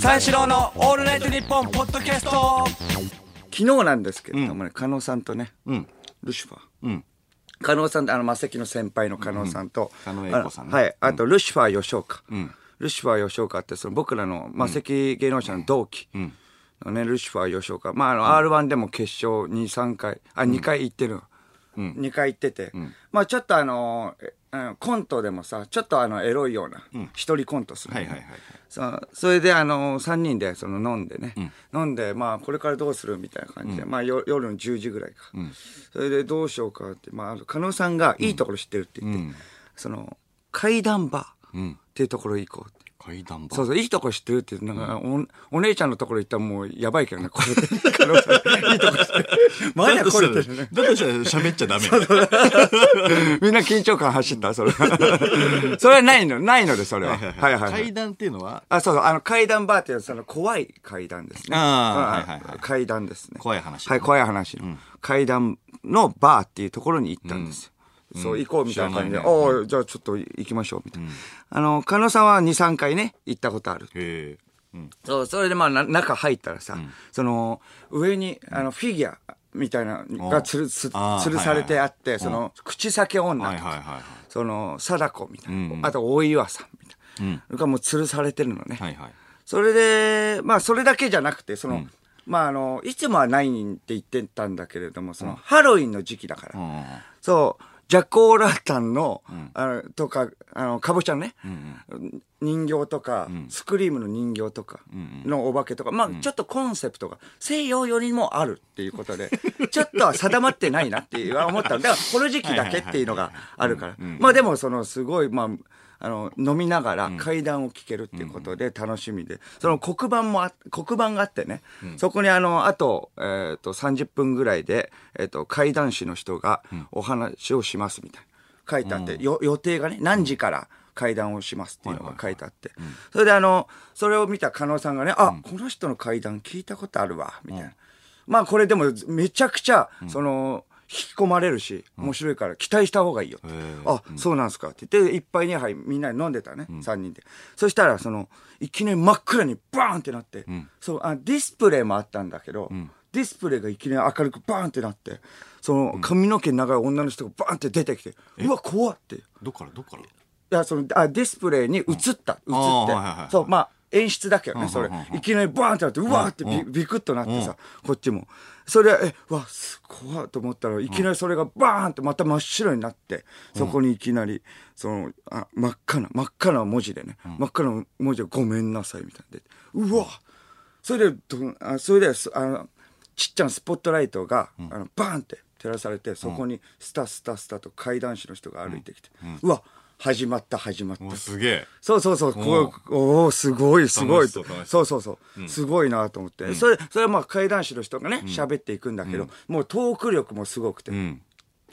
[0.00, 2.64] 三四郎のオールナイトニッポンポッドキャスト。
[3.50, 5.52] 昨日なんですけれどもね、加納さんとね、
[6.22, 6.60] ルシファー。
[6.84, 7.04] うん。
[7.60, 10.70] 加納さんあの、マセキの先輩の加納さんと、加納栄子さんね。
[10.72, 10.96] あのはい。
[11.00, 12.22] あと、ルシファー吉岡。
[12.78, 16.08] ルシファー吉岡って、その僕らのマセキ芸能者の同期
[16.82, 17.92] のね、ルシファー吉岡。
[17.92, 21.22] まあ、あの、R1 でも決勝2、3回、あ、2回行ってるの。
[21.76, 22.72] 2回行ってて、
[23.12, 24.45] まあちょっとあの、えあの
[24.78, 26.82] コントでもさ、ちょっとあの、エロいような、
[27.14, 27.94] 一人コントする。
[27.94, 28.38] はいはいはいはい。
[28.68, 31.34] そうそれであの3人でその飲んでね、
[31.72, 35.30] 飲んでまあこれからどうするみたいな感じで、まあよ夜の10時ぐらいか、
[35.92, 39.38] それでどうしようかってまあ加納さんがいいところ知ってるって言って、
[39.76, 40.16] その
[40.50, 42.85] 階段バーっていうところ行こうって。
[43.06, 45.00] 階段そうそう、いいとこ知ってるって、なんか、
[45.52, 49.72] お、お姉ちゃんのところ行ったらもうやばいけどね、 これいいとこ知ってる。
[49.76, 50.28] まだこれ。
[50.28, 53.38] だとしたら喋っちゃダメ。
[53.40, 55.76] みんな緊張感走ったそれは。
[55.78, 57.16] それはないの、ないので、それは。
[57.16, 57.72] はいはいはい。
[57.72, 58.64] 階段っていうのは？
[58.68, 61.56] あ、そうそう、あの、階段バーっていうのは、その、怖い階段ですね。
[61.56, 63.38] あーうんはいはいはい階段ですね。
[63.38, 64.76] 怖い話はい、怖い話の。
[65.00, 67.70] 階段のバーっていうところに行ったんですよ。
[68.16, 71.08] そう、行こうみたいな感じで、おおじゃあちょっと行きましょう、みたいな。
[71.50, 73.86] あの、加納さんは2、3回ね、行ったことある。
[73.86, 74.38] へえ。
[74.74, 74.90] うん。
[75.04, 76.78] そう、それでまあ、な中入ったらさ、
[77.12, 79.18] その、上に、あの、フィギュア
[79.54, 84.02] みたいなのがつる、つ吊るされてあって、その、口裂け女とか。
[84.28, 88.76] その、貞子みたいな、うんあと大岩さんみたいな、のがもう吊るされてるのね。
[88.76, 89.12] はいはい。
[89.44, 91.86] それで、まあ、それだけじゃなくて、その、
[92.26, 96.84] まあ、あの、いつもはないって言ってたんだけれども、その、ハロウィンの時期だから、うん。
[97.22, 99.22] そう、ジャコーラータンの、
[99.54, 101.34] あの、とか、あの、かぼちゃのね、
[102.40, 104.80] 人形とか、スクリームの人形とか、
[105.24, 109.30] のお化けとか、まあ、ちょっとコンセプトが西洋よりもあるっていうことで、
[109.70, 113.96] ちょっとは定まってないなっていう思ったんだから、この時期だけっていうのがあるから。
[114.18, 115.48] まあでも、その、すごい、まあ、
[115.98, 121.62] あの、飲みながら階段を聞けるっていうことで楽しみで、その黒板もあ、黒板があってね、
[121.96, 126.62] そこにあの、あと、えっ、と、30分ぐらいで、えっ、と、階段師の人が
[126.92, 128.26] お話をしますみたいな。
[128.68, 132.72] 書いてあって、よ予定がね、何時から階段をしますっていうのが書いてあって。
[133.12, 137.72] それであの、それを見た加納さんがね、あ、この人の階段聞いたことあるわ、みたいな。
[138.26, 143.56] まあこれでもめちゃくちゃ、その、引き込まれるし、面白いから期待した方がいいよって。
[143.84, 147.22] あ、そうなんすかって言って、いっぱいに杯みんなで飲んでたね、3人で。
[147.56, 148.28] そしたら、その、
[148.60, 150.46] いきなり真っ暗にバーンってなって、
[150.80, 152.70] そう、あ、ディスプレイもあったんだけど、
[153.12, 155.20] ディスプレイがいきなり明るくバーンってなって、
[155.60, 159.16] その、髪の毛長い女の人がバーンって出てきて、うわ、怖って。
[159.16, 160.02] いどっからどっから？
[160.50, 162.40] や、その、あ、ディスプレイに映った、映って。
[163.30, 163.68] そう、まあ、
[164.00, 164.90] 演出だけどね、それ。
[165.14, 168.26] いきなりバーンってなって、うわーってビビクッとなってさ、こっちも。
[168.66, 173.24] それ、え、うわ、すごいと思ったらいきなりそれがバーンってまた真っ白になって、
[173.54, 174.42] そこにいきなり、
[174.74, 179.38] その、あ真っ赤な、真っ赤な文字でね、真っ赤な文字でごめんなさいみたいな
[179.80, 179.94] の出て。
[179.94, 180.06] うわ
[180.82, 182.68] それで、どあそれで、すあの、
[183.14, 189.10] ちっちゃなスポットライトが、あのバーンって照らされて、そこにスタスタスタと階段師の人が歩いてきて、
[189.42, 189.62] うわ、
[189.98, 191.04] 始まった始まった。
[191.04, 191.10] お。
[191.12, 191.66] すげえ。
[191.80, 194.28] そうそうそう、こう、おおすごい、すごい。
[194.28, 194.44] そう。
[194.64, 195.48] そうそうそう。
[195.48, 196.54] すごいなと思って。
[196.54, 201.22] それ、それはまあ、怪談師の人がね、喋っていくんだけど、もうトーク力もすごくて、うん、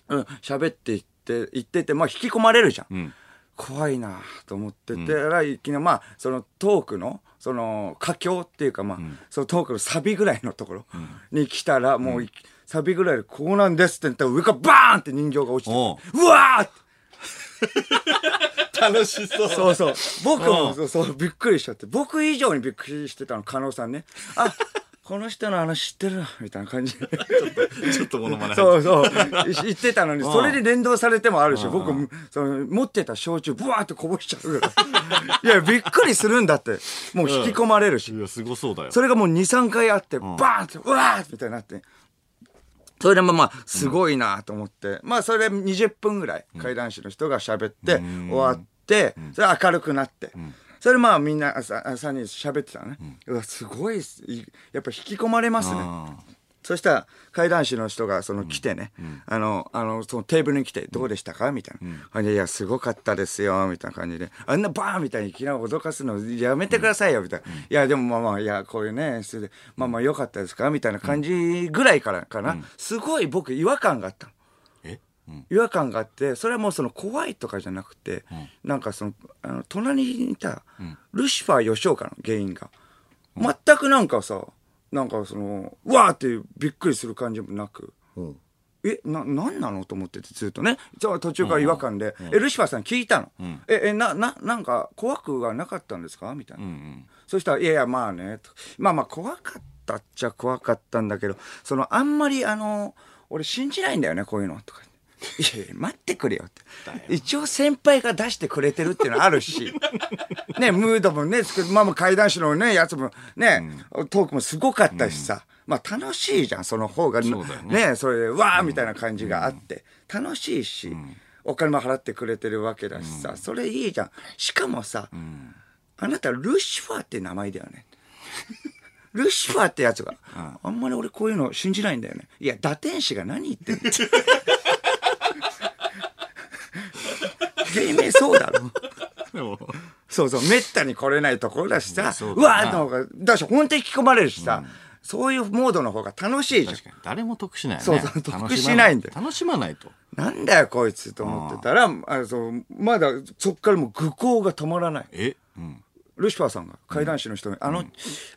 [0.07, 0.21] うん。
[0.41, 2.95] 喋っていって、言ってて、まあ、引き込まれるじゃん。
[2.95, 3.13] ん。
[3.55, 10.85] 怖いなと思ってて、らいきなり、まあ、そのトークの、その、佳境っていうか、まあ、そのトークのサビぐらいのところ
[11.31, 12.29] に来たら、もうい、
[12.65, 16.82] サビぐらいでこうなんですって言ったら上からバーンって人形が落ちて、うわーって
[18.79, 19.49] 楽しそう。
[19.49, 19.93] そうそう。
[20.23, 21.85] 僕もそうそうびっくりしちゃって。
[21.85, 24.03] 僕以上にびっくりしてたの、加納さんね。
[24.35, 24.53] あ、
[25.03, 27.07] この人の話知ってるな、みたいな感じで。
[27.93, 28.55] ちょっとモノマネ。
[28.55, 29.11] そうそう。
[29.63, 34.73] 言ってたのに、それで連動されてもあるし、僕、その持ってた焼酎、ブワーってこぼしちゃうか
[35.43, 35.51] ら。
[35.51, 36.79] いや、びっくりするんだって。
[37.13, 38.19] もう引き込まれるしい。
[38.19, 38.91] や、すごそうだよ。
[38.91, 41.81] それがもう2、3回あって、バーンって、うわーみたいになって。
[43.03, 50.31] それでもまあ、すごいなと思って、まあ、それで20分ぐらい、怪談師の人が喋って、終わって、それ明るくなって、
[50.79, 52.97] それまあみんな、さ3人喋ってたのね。
[53.27, 53.97] うわ、すごい
[54.71, 55.81] やっぱ引き込まれますね。
[56.63, 58.91] あそしたら、怪談師の人が、その、来てね、
[59.25, 61.51] あの、あの、そのテーブルに来て、どうでしたか？
[61.51, 67.51] みたいな感じで、いや、すごかったですよ、みたいな感じで、あんなバーンみたいにいきなり脅かすの、やめてくださいよ、みたいな。
[67.51, 70.69] いや、でもまあまあ、いや、こういうね、それで、まあまあ、良かったですか？
[70.69, 72.57] みたいな感じぐらいからかな。
[72.77, 74.33] すごい僕、違和感があったの。
[74.83, 74.99] え？
[75.27, 75.45] うん。
[75.49, 78.23] 違和感があって、それはもうその怖いとかじゃなくて、
[78.63, 80.63] なんかその、あの、隣にいた、
[81.13, 82.69] ルシファー吉岡の原因が、
[83.35, 84.45] 全くなんかさ、
[84.93, 87.93] なんかその、うわーってびっくりする感じもなく、
[88.83, 90.77] え、な、なんなのと思っててずっとね。
[90.97, 93.31] じゃあ途中から違和感で、え、ルシファーさん聞いたの？
[93.67, 96.35] え、え、な、な、なんか怖くはなかったんですか？
[96.35, 96.65] みたいな。
[97.25, 102.93] そしたら、いやいや、まあね、とまあまあ怖かったっちゃ怖かったんだけど、その、あんまりあの、
[103.29, 104.59] 俺信じないんだよね、こういうの。
[104.63, 104.81] とか。
[105.39, 106.51] いやいや、待ってくれよっ
[107.07, 107.13] て。
[107.13, 109.73] 一応先輩が出してくれてるっていうのはあるし、
[110.59, 111.41] ね、ムードもね、
[111.71, 113.69] まあまあ怪談師のね、やつもね、
[114.09, 117.21] トークもすごかったしさ、まあ楽しいじゃん、その方が。
[117.21, 117.87] ね。
[117.89, 120.95] ね、それで、わーみたいな感じがあって、楽しいし、
[121.45, 124.11] お金も払ってくれてるわけだしさ、それいいじゃん。
[124.37, 125.09] しかもさ、
[125.97, 127.85] あなたルシファーって名前だよね。
[129.13, 130.15] ルシファーってやつが、
[130.63, 132.27] あんまり俺こういうの信じないんだよね。
[132.39, 133.91] いや、打天使が何言ってんの？
[137.73, 138.71] 芸名そうだろ。
[140.09, 144.63] そうそう、めったに来れないところだしさ、うわーってのが、だし本当に引き込まれるしさ、
[145.01, 146.75] そういうモードの方が楽しいじゃん。
[147.03, 147.99] 誰も得しないよね。
[148.01, 149.91] そうそう得しないんだよ楽しまないと。
[150.15, 155.05] なんだよこいつと思ってたら、あそうまだそっからもう愚行が止まらない。
[155.11, 155.82] えうん。
[156.17, 157.83] ルシファーさんが怪談師の人に、あの、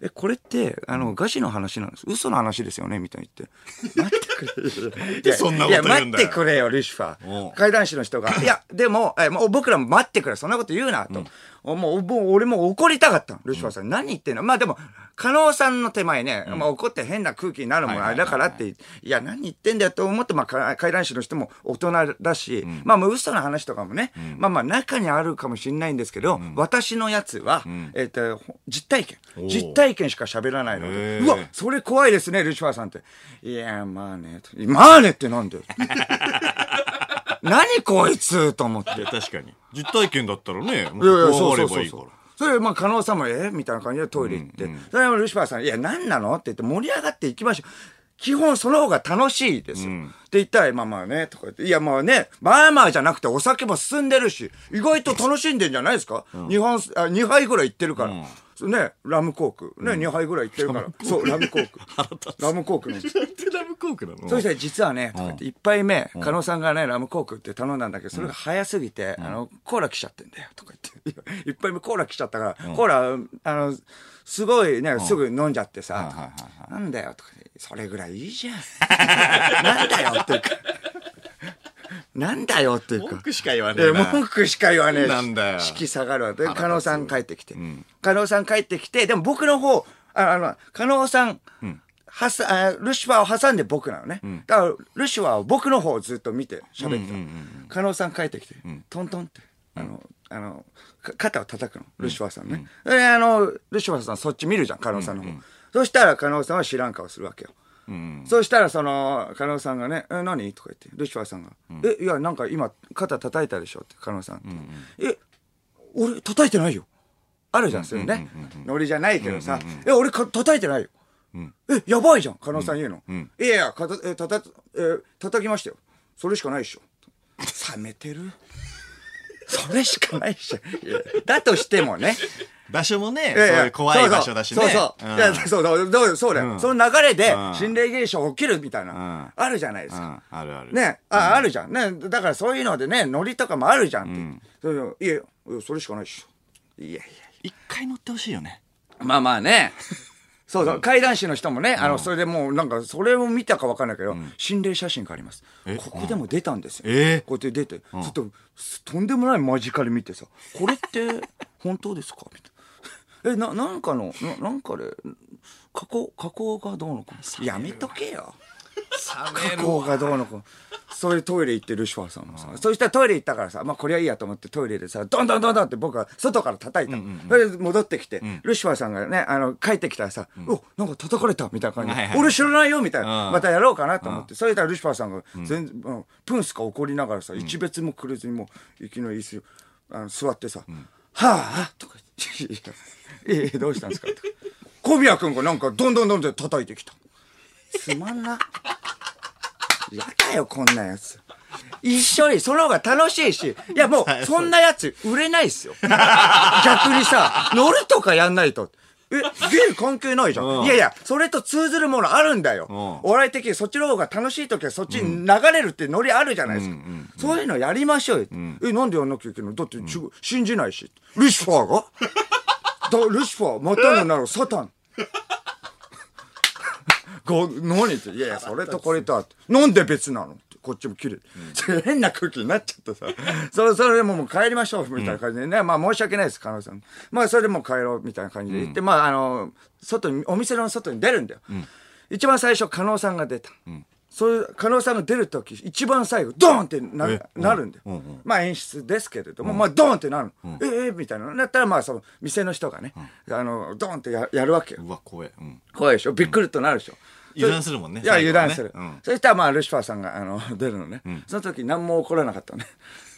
[0.00, 2.04] え、これって、あの、ガチの話なんです。
[2.06, 4.00] 嘘の話ですよねみたいに言って。
[4.00, 5.20] 待ってくれよ。
[5.24, 7.54] いやそんなこと言うんだよいや、待ってくれよ、ルシファー。
[7.54, 11.24] 怪談師の人が、 いや、でも、え、もう僕らも待ってくれ、そんなこと言うな、と。
[11.64, 13.88] もう、もう俺も怒りたかったの、ルシファーさん。
[13.88, 14.42] 何言ってんの？
[14.42, 14.78] まあでも、
[15.16, 27.64] 加納さんの手前ね、まあ怒って変な空気になるもん、あれだからって、いや、何言ってんだよと思って、まあ、か怪談師の人も大人だし、まあ、もう嘘の話とかもね、まあまあ、中にあるかもしれないんですけど、私のやつは、
[27.94, 29.18] えっと、ほ実体験。
[29.48, 31.24] 実体験しか喋らないのへで、ー。
[31.24, 33.02] うわ、それ怖いですね、ルシファーさんって。
[33.42, 35.64] いや、まあね、とまあねってなんだよ。
[37.42, 38.90] 何こいつと思って。
[39.04, 39.54] 確かに。
[39.72, 42.02] 実体験だったらね、もうそう怖がればいいから
[42.36, 44.68] それ、まあ、加納さんも、えみたいな感じでトイレ行って。
[44.90, 47.70] それもルシファーさん、いや、何なのって言って盛り上がっていきましょう。
[48.18, 49.92] 基本その方が楽しいですよ。
[50.06, 58.12] って言ったら、まあまあね、とか言って、いやまあね、まあまあじゃなくてお酒も進んでるし、意外と楽しんでんじゃないですか、二本、あ、2杯ぐらい行ってるから。
[58.64, 59.84] ね、ラムコーク。
[59.84, 60.86] ね、2杯ぐらい行ってるから。
[61.04, 61.78] そう、ラムコーク。
[62.42, 62.96] ラムコークの。
[63.52, 64.28] ラムコークなの？
[64.28, 70.72] そして実はね、とか言って一杯目、加納さんがね、ラムコークって頼んだんだけど、それが早すぎて、あの、コーラ来ちゃってんだよ、とか
[71.04, 71.22] 言って。
[71.50, 73.76] 一杯目コーラ来ちゃったから、コーラ、あの、
[74.24, 76.32] すごいね、すぐ飲んじゃってさ、
[76.70, 78.54] なんだよ、とか言ってそれぐらいいいじゃん。
[79.62, 80.50] なんだよ、っていうか。
[82.14, 83.10] なんだよ、っていうか。
[83.12, 84.04] 文句しか言わねええな。
[84.12, 85.06] 文句しか言わねえ。
[85.06, 86.32] なんだよ式下がるわ。
[86.34, 87.54] で、加納さん帰ってきて。
[88.02, 91.40] 加納さん帰ってきて、でも僕の方、ああの、加納さん、
[92.06, 94.20] はさあルシファーを挟んで僕なのね。
[94.46, 97.12] だから、ルシファーは僕の方をずっと見て喋って
[97.68, 97.74] た。
[97.74, 98.54] 加納さん帰ってきて、
[98.88, 99.42] トントンって、
[99.74, 100.64] あの、あの、
[101.02, 102.66] か肩を叩くの、ルシファーさんね。
[102.84, 105.30] で、あの、ルシファーさんそっち見るじゃん、加納さんの方。
[105.72, 107.50] そしたら加納さんは知らん顔するわけよ。
[108.26, 110.52] そしたら、その、加納さんがね、え、何？
[110.52, 111.50] とか言って、ルシファーさんが、
[111.84, 113.80] え、いや、なんか今、肩叩いたでしょ？
[113.84, 115.06] って、加納さんって。
[115.06, 115.18] え、
[115.94, 116.86] 俺、叩いてないよ。
[117.52, 118.28] あるじゃん、そういうね。
[118.66, 120.88] ノリじゃないけどさ、え、俺か、叩いてないよ。
[121.68, 123.02] え、やばいじゃん、加納さん言うの。
[123.38, 124.42] いやいや、かた、え、たた、
[124.74, 125.76] え、叩きましたよ。
[126.16, 126.80] それしかないでしょ。
[127.76, 128.32] 冷めてる？
[129.46, 130.58] それしかないっしょ。
[131.24, 132.16] だとしてもね。
[132.70, 134.60] 場所もね、そういう怖い場所だしね。
[134.62, 135.00] そうそう。
[135.00, 135.16] そうそう。
[135.16, 136.58] いや、そうそう、そうそうだよ。
[136.58, 140.22] その流れでうん心霊現象起きるみたいうんな、あるじゃないですか。
[140.32, 140.72] うん、あるある。
[140.72, 141.72] ね、あ、あるじゃん。
[141.72, 144.68] ね、だからそういうのでね、ノリとかもあるじゃんっ
[144.98, 145.04] て。
[145.04, 145.20] いや
[145.64, 146.82] それしかないっしょ。
[146.82, 147.02] いやい
[147.44, 148.60] 一回乗ってほしいよね。
[148.98, 149.04] や。
[149.04, 149.72] まあまあね。
[150.48, 155.42] そうそう、怪談師の人もね、あの、それでもう、なんか、それを見たかわかんないけど、心霊写真があります。
[155.78, 156.84] ここでも出たんですよ。
[156.86, 157.20] え？
[157.26, 158.28] こうやって出て、ちょっと、
[158.84, 160.24] とんでもない間近で見てさ、
[160.56, 161.20] これって、
[161.58, 162.18] 本当ですか？
[162.32, 162.55] みたいな。
[163.26, 164.96] え、な、なんかの、ななんかで、
[165.74, 167.14] 加工、加工がどうのか。
[167.42, 168.34] やめとけよ。
[169.06, 170.42] 加工がどうのこう
[170.90, 177.02] それでトイレ行ってルシファーさんもさ、そしたらトイレ行ったからさ、まあこれはいいやと思ってトイレでさ、ドンドンドンドンって僕は外から叩いたの。
[177.28, 181.48] それで戻ってきて、ルシファーさんがね、あの、帰ってきたらさ、お、なんか叩かれた！
[181.52, 182.80] みたいな感じで、俺知らないよ！
[182.80, 183.32] みたいな、うん。
[183.32, 188.48] またやろうかなと思って、それでルシファーさんが全然、うんプンスか怒りながらさ、一別もくれずにも
[188.80, 189.44] う、いきなり椅子
[189.90, 190.64] あの座ってさ、は
[191.14, 191.94] あとか
[192.38, 192.70] 言って、
[193.26, 194.08] いやいやどうしたんですか？
[194.08, 194.20] とか
[194.82, 196.92] 小宮君がなんかどんどんどんどん叩いてきた。
[197.78, 198.38] つまんな。
[199.92, 201.20] やだよ、こんなやつ。
[201.82, 205.74] 一緒に、その方が楽しいし、いやもう、そんなやつ売れないっすよ。
[205.80, 205.92] 逆
[206.92, 208.70] にさ、乗るとかやんないと。
[209.12, 209.22] え、ゲ
[209.72, 210.64] イ関係ないじゃん。
[210.64, 212.66] いやいや、それと通ずるものあるんだよ。
[213.04, 216.76] お笑い的にそっちの方が楽しい時はそっちに流れるってノリあるじゃないですか。
[217.16, 218.26] そういうのやりましょうよ。
[218.64, 219.54] え、なんでやんなきゃいけないの？
[219.54, 220.90] だって、ち信じないし。
[221.16, 221.74] ルシファーが？
[221.76, 221.86] だ
[223.10, 224.70] ルシファー、またのならサタン。
[227.24, 230.32] ご何って、いやいや、それとこれとは、なんで別なの？
[230.32, 231.22] ってこっちも切れる。
[231.54, 233.06] それ変な空気になっちゃってさ。
[233.52, 235.62] それ、それでもうもう帰りましょう、みたいな感じでね。
[235.62, 236.82] まあ申し訳ないです、加納さん。
[237.10, 239.52] まあそれでもう帰ろう、みたいな感じで言って、まああの、
[239.82, 241.40] 外に、お店の外に出るんだよ。
[242.10, 243.50] 一番最初、加納さんが出た。
[244.08, 248.02] そういう、加納さんが出るとき、一番最後、ドーンってなえなるんだよ。
[248.24, 250.32] まあ演出ですけれども、まあドーンってなる。
[250.62, 251.34] ええみたいな。
[251.34, 252.94] だったらまあその、店の人がね、
[253.30, 254.82] あの、ドーンってややるわけよ。
[254.82, 255.32] うわ、怖え。
[255.38, 255.60] うん。
[255.74, 256.94] 怖いでしょびっくりとなるでしょ、
[257.36, 258.72] 油断するもんねいや、油断する。
[258.74, 261.02] うんそしたらまあ、ルシファーさんが、あの、 出るのね。
[261.26, 262.66] その時何も起こらなかったのね。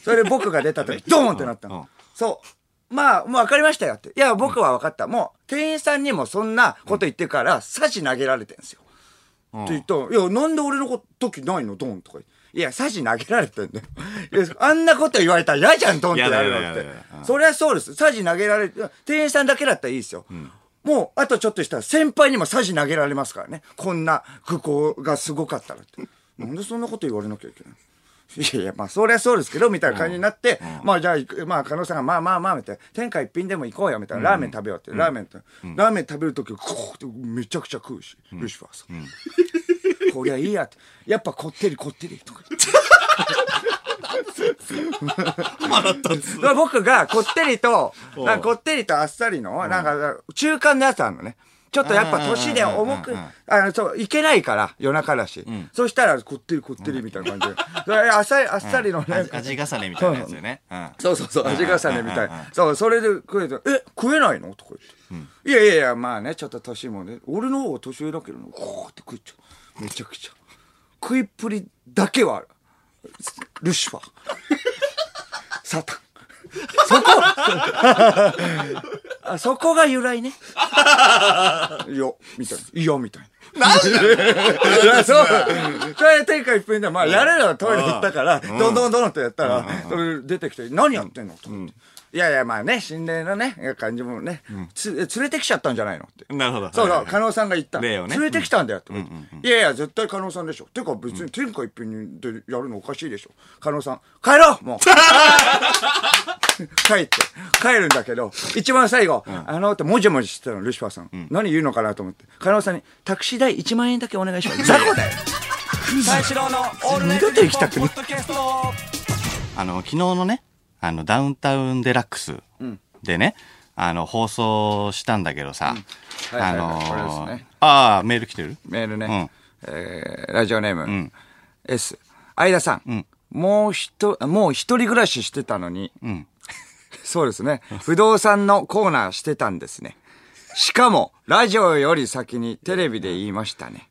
[0.03, 1.89] それで僕が出た時、 ドーンってなったの。
[2.15, 2.41] そ
[2.91, 2.95] う。
[2.95, 4.09] まあ、もう分かりましたよって。
[4.09, 5.07] いや、僕は分かった。
[5.07, 8.81] もう、店員さんにもそんなこと言ってるから、サジ投げられてんですよ。
[9.57, 11.77] って言ったら、いや、なんで俺の時ないの？
[11.77, 12.19] ドンとか。
[12.53, 13.87] いや、サジ投げられてんだよ。
[14.59, 16.87] あんなこと言われたら嫌じゃん、ドンってやるのって
[17.25, 17.95] そりゃそうです。
[17.95, 20.25] サジ投げられて、店員さんだけだったらいいですよ。
[20.85, 23.63] もう、あとちょっとしたら先輩にもサジ投げられますからね。
[23.77, 26.03] こんな空港がすごかったらって。
[26.39, 27.73] なんでそんなこと言われなきゃいけない
[28.37, 35.39] いやいや、まあ、そりゃそうですけど、みたいな感じになって、まあ、じゃあまあ、加納さんが、まあまあまあ、みたいな、天下一品でも行こうよ、みたいな、ラーメン食べようって、ラーメンって、
[35.77, 36.59] ラーメン食べるとき、こ
[36.93, 39.07] うってめちゃくちゃ食うし、ルシファーさん。
[40.13, 40.77] こりゃいいやって。
[41.07, 42.67] やっぱこってりこってりとか言って。
[45.07, 47.95] だから僕がこってりと、
[48.43, 51.37] こってりとあっさりの、なんか中間のやつあるのね。
[51.71, 53.15] ちょっとやっぱ年で重く、
[53.47, 55.45] あの、そう、いけないから、夜中だし。
[55.73, 57.55] そしたら、こってりこってりみたいな感じで。
[57.85, 60.63] それあっさり、あっさりのね味、味重ねみたいなやつよね。
[60.71, 60.91] うん。
[60.99, 62.31] そうそうそう、味重ねみたい。
[62.53, 64.55] そう、それで食えて、え、食えないの？
[64.55, 64.75] とか
[65.11, 65.51] 言って。
[65.51, 69.35] いやいやいや、まあね、ちょっと年もね、俺の方が年上だけどね、こうって食っちゃ
[69.81, 69.83] う。
[69.83, 70.33] めちゃくちゃ。
[71.03, 72.45] 食いっぷりだけは、
[73.63, 74.11] ルシファー。
[75.65, 75.99] サタン。
[76.87, 77.11] そこ
[79.25, 80.33] あそこが由来ね。
[81.89, 82.81] いや、みたいな。
[82.81, 83.29] いや、みたいな。
[83.69, 85.27] なんだそう。
[85.97, 91.35] それで天下一品で、まあ、やれよ、トイレ行ったから、どんどんどんってやったら、それ出てきて、何やってんの？
[91.35, 91.75] と思って。
[92.11, 94.43] いやいや、まあね、心霊のね、感じもね、
[94.75, 96.35] つ連れてきちゃったんじゃないのって。
[96.35, 96.73] なるほど。
[96.73, 97.81] そうそう、加納さんが言った。
[97.83, 98.95] 例をね連れてきたんだよって。
[98.95, 100.69] いやいや、絶対加納さんでしょ。
[100.73, 103.31] てか別に天下一品でやるのおかしいでしょ。
[103.61, 104.79] 加納さん、帰ろうもう
[106.67, 107.11] 帰って、
[107.63, 111.11] 帰るんだけど、一番最後、あのってもじもじしてたの、ルシファーさん。
[111.31, 112.25] 何言うのかなと思って。
[112.39, 114.65] 加納さんに、タクシー代1万円だけお願いします。
[114.65, 115.11] 雑魚だよ
[116.05, 117.81] 三四郎のオールナイト行きたく
[119.57, 120.43] あの、昨日のね、
[120.81, 122.37] あの、ダウンタウンデラックス
[123.03, 123.35] でね、
[123.75, 125.75] あの、放送したんだけどさ、
[126.33, 127.29] あの
[127.61, 128.57] ああ、メール来てる？
[128.69, 129.31] メールね。
[129.65, 129.73] うん。
[129.73, 131.13] えーラジオネーム、ん。
[131.67, 131.99] S。
[132.37, 133.07] 相田さん。
[133.31, 136.27] もうひと、もう一人暮らししてたのに、ん
[137.09, 137.63] そうですね。
[137.83, 139.97] 不動産のコーナーしてたんですね。
[140.55, 143.89] しかも、ラジオより先にテレビで言いましたね。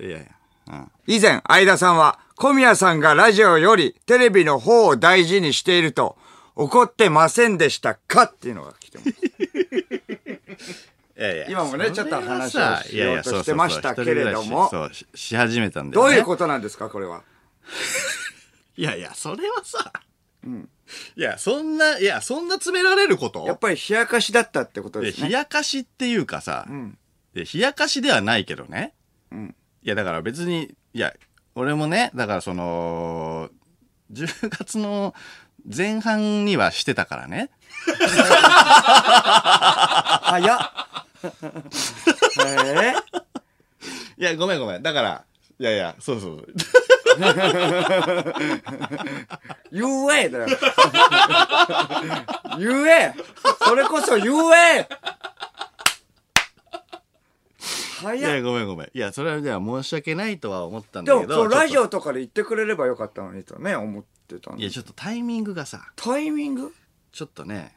[0.00, 0.20] いやいや。
[0.68, 0.90] うん。
[1.06, 6.16] 以前、相田さんは、小宮さんがラジオよりテレビの方を大事にしていると、
[6.56, 9.10] 怒ってませんでしたかっていうのが来てます。
[9.10, 9.14] い
[11.20, 16.10] やいや今もねちょっと話をしようとしてましたけれどもそう、しし始めたんだよね。
[16.12, 17.22] どういうことなんですか、これは？
[18.76, 19.92] いやいや、それはさ、
[21.16, 23.44] いや、そんな、いや、そんな詰められること？
[23.46, 25.24] やっぱり冷やかしだったってことですね。
[25.24, 26.96] で冷やかしっていうかさ、ん
[27.34, 28.94] で冷やかしではないけどね。
[29.34, 31.12] んいや、だから別に、いや、
[31.54, 33.50] 俺もね、だからその、
[34.12, 35.14] 10月の
[35.76, 37.50] 前半にはしてたからね。
[40.22, 40.58] 早っ。
[42.46, 42.94] え
[44.18, 44.82] いや、ごめんごめん。
[44.82, 45.24] だから、
[45.58, 46.46] いやいや、そうそう。
[49.70, 49.84] 言
[50.18, 50.46] えだよ。
[52.58, 53.14] 言え
[53.66, 54.84] それこそ言えい
[58.00, 58.42] 早や、っ。
[58.42, 58.90] ごめんごめん。
[58.94, 61.34] いや、それはじゃあ申し訳ないとは思ったんでも、だけど。
[61.34, 64.70] そう、ラジオとかで言ってくれればよかったのにとね、思ってたいや、で。
[64.70, 66.72] ちょっとタイミングがさ、タイミング？
[67.10, 67.74] ちょっとね、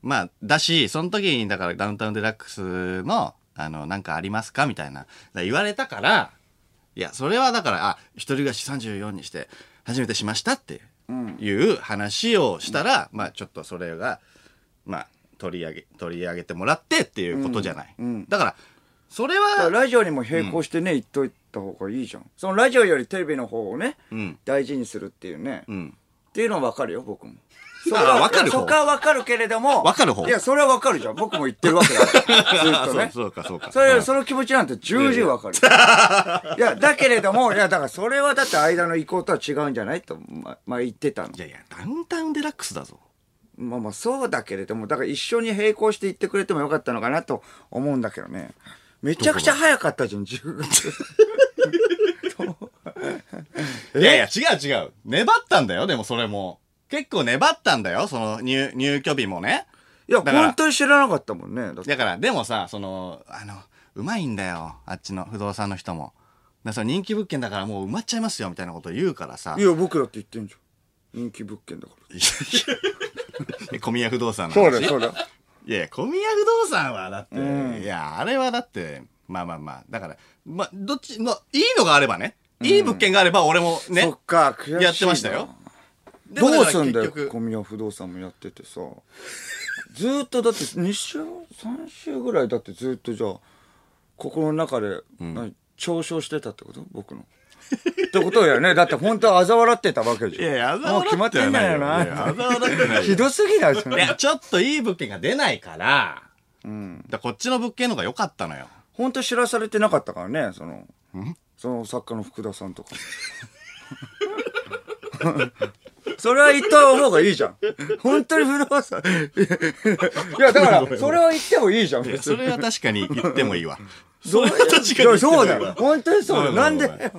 [0.00, 4.66] まあ、だし、その時に、だからダウンタウンデラックスの、あの、なんかありますか？
[4.66, 6.30] みたいな、言われたから、
[6.98, 9.48] いや、それはだから、あ、一人暮らし34にして、
[9.84, 10.80] 初めてしましたって
[11.38, 14.18] いう話をしたら、まあ、ちょっとそれが、
[14.84, 17.94] まあ、取り上げ、取り上げてもらってっていうことじゃない。
[18.00, 18.56] うんうんだから、
[19.08, 22.28] それは、ラジオにも並行してね、言っといた方がいいじゃん。
[22.36, 25.62] そのラジオよりテレビの方をね、うん、大事にするっていうね。
[25.68, 25.96] うん。
[26.30, 27.34] っていうのはわかるよ、僕も。
[27.86, 29.82] そあわかる方そこはわかるけれども。
[29.82, 31.14] わかる方いや、それはわかるじゃん。
[31.14, 32.54] 僕も言ってるわけだから。
[32.86, 33.10] ずっとね。
[33.14, 33.70] そうか、そうか。
[33.70, 35.54] それ、うんその気持ちなんて重々わかる。
[36.58, 41.38] いや、だけれども、いや、だからそれはだって間の意向とは違うんじゃないと、ま、まあ言ってたのい。
[41.38, 42.98] やいや、ダウンタウンデラックスだぞ。
[43.56, 48.50] まあまあそうだけれども、だから一緒に並行して言ってくれてもよかったのかなと思うんだけどね。
[49.02, 50.88] めちゃくちゃ早かったじゃん、10月。
[53.98, 54.92] いやいや、違う違う。
[55.04, 56.60] 粘ったんだよ、でもそれも。
[56.88, 59.66] 結構粘ったんだよ、その入、入居日もね。
[60.08, 61.62] いや、だから本当に知らなかったもんね。
[61.62, 63.54] だってだから、でもさ、その、あの、
[63.94, 66.04] うまいんだよ、あっちの不動産の人も。
[66.04, 66.14] だか
[66.64, 69.62] らその人気物件だからもう埋まっちゃいますよ、みたいなこと言うからさい。
[69.62, 71.20] や、僕だって言ってんじゃん。
[71.20, 71.94] 人気物件だか
[73.72, 73.80] ら。
[73.80, 74.62] 小宮不動産の話。
[74.62, 75.14] そうだよ、そうだよ。
[75.66, 80.16] いやいや、小宮不動産はだって、いや、あれはだって、まあまあまあ、だから、
[80.46, 84.80] まあ、どっちの、いいのがあればね、いい物件があれば俺もねそ、っか、悔しいな。
[84.80, 85.54] やってましたよ。
[86.30, 88.80] でどうすんだよ、小宮不動産もやっててさ。
[89.94, 93.36] ずーっとだって2週、3週ぐらいだってずーっとじゃあ、
[94.16, 96.84] 心の中で、何嘲笑してたってこと？
[96.92, 97.24] 僕の。
[97.70, 98.74] ってことだよね。
[98.74, 100.42] だって本当は嘲笑ってたわけじゃん。
[100.42, 102.34] いやいや、あざもう決まってんだよいやあな。
[102.34, 106.22] ざ笑ってないよひどすぎないいや、ちょっといい物件が出ないから、
[106.64, 107.04] うん。
[107.08, 108.68] だこっちの物件の方が良かったのよ。
[108.92, 110.86] 本当知らされてなかったからね、その、
[111.56, 112.90] その作家の福田さんとか。
[116.18, 117.56] それは言った方がいいじゃん。
[118.00, 119.02] 本当に不動産。
[120.38, 122.18] いや、だから、それは言ってもいいじゃん。
[122.18, 123.78] それは確かに言ってもいいわ。
[124.24, 125.74] それは確かにそうだよ。
[125.78, 126.52] 本当にそうだよ。
[126.52, 127.12] ごなんで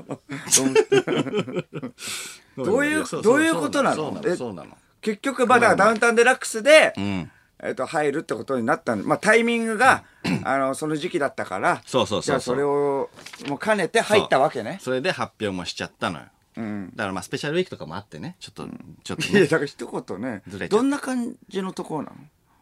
[2.58, 4.22] どういうどういうことなの？
[4.36, 4.78] そうなえの。
[5.02, 7.32] 結局、まあ、だからダウンタウンデラックスで、うん。
[7.62, 10.04] えっと、入るってことになったんで、まあ、タイミングが、
[10.44, 13.10] あの、その時期だったから、そうそうそうそうじゃあそれを、
[13.48, 14.80] もう兼ねて入ったわけね。
[14.82, 16.26] それで発表もしちゃったのよ。
[16.60, 16.92] うん。
[16.96, 18.68] だからまあスペシャルウィークとかもあってね、ちょっと、
[19.04, 19.48] ちょっといや、ね。
[19.48, 22.16] だから一言ねずれ、ちゃうどんな感じのところなの？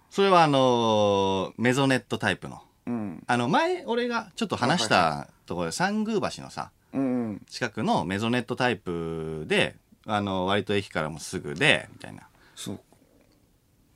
[0.09, 2.61] それはあのーメゾネットタイプの。
[2.85, 3.23] うん。
[3.27, 7.41] あの、前、俺がちょっと話したところで、三宮橋のさ、うんうん。
[7.49, 9.75] 近くのメゾネットタイプで、
[10.05, 12.23] あの、割と駅からもすぐで、みたいな。
[12.55, 12.79] そう。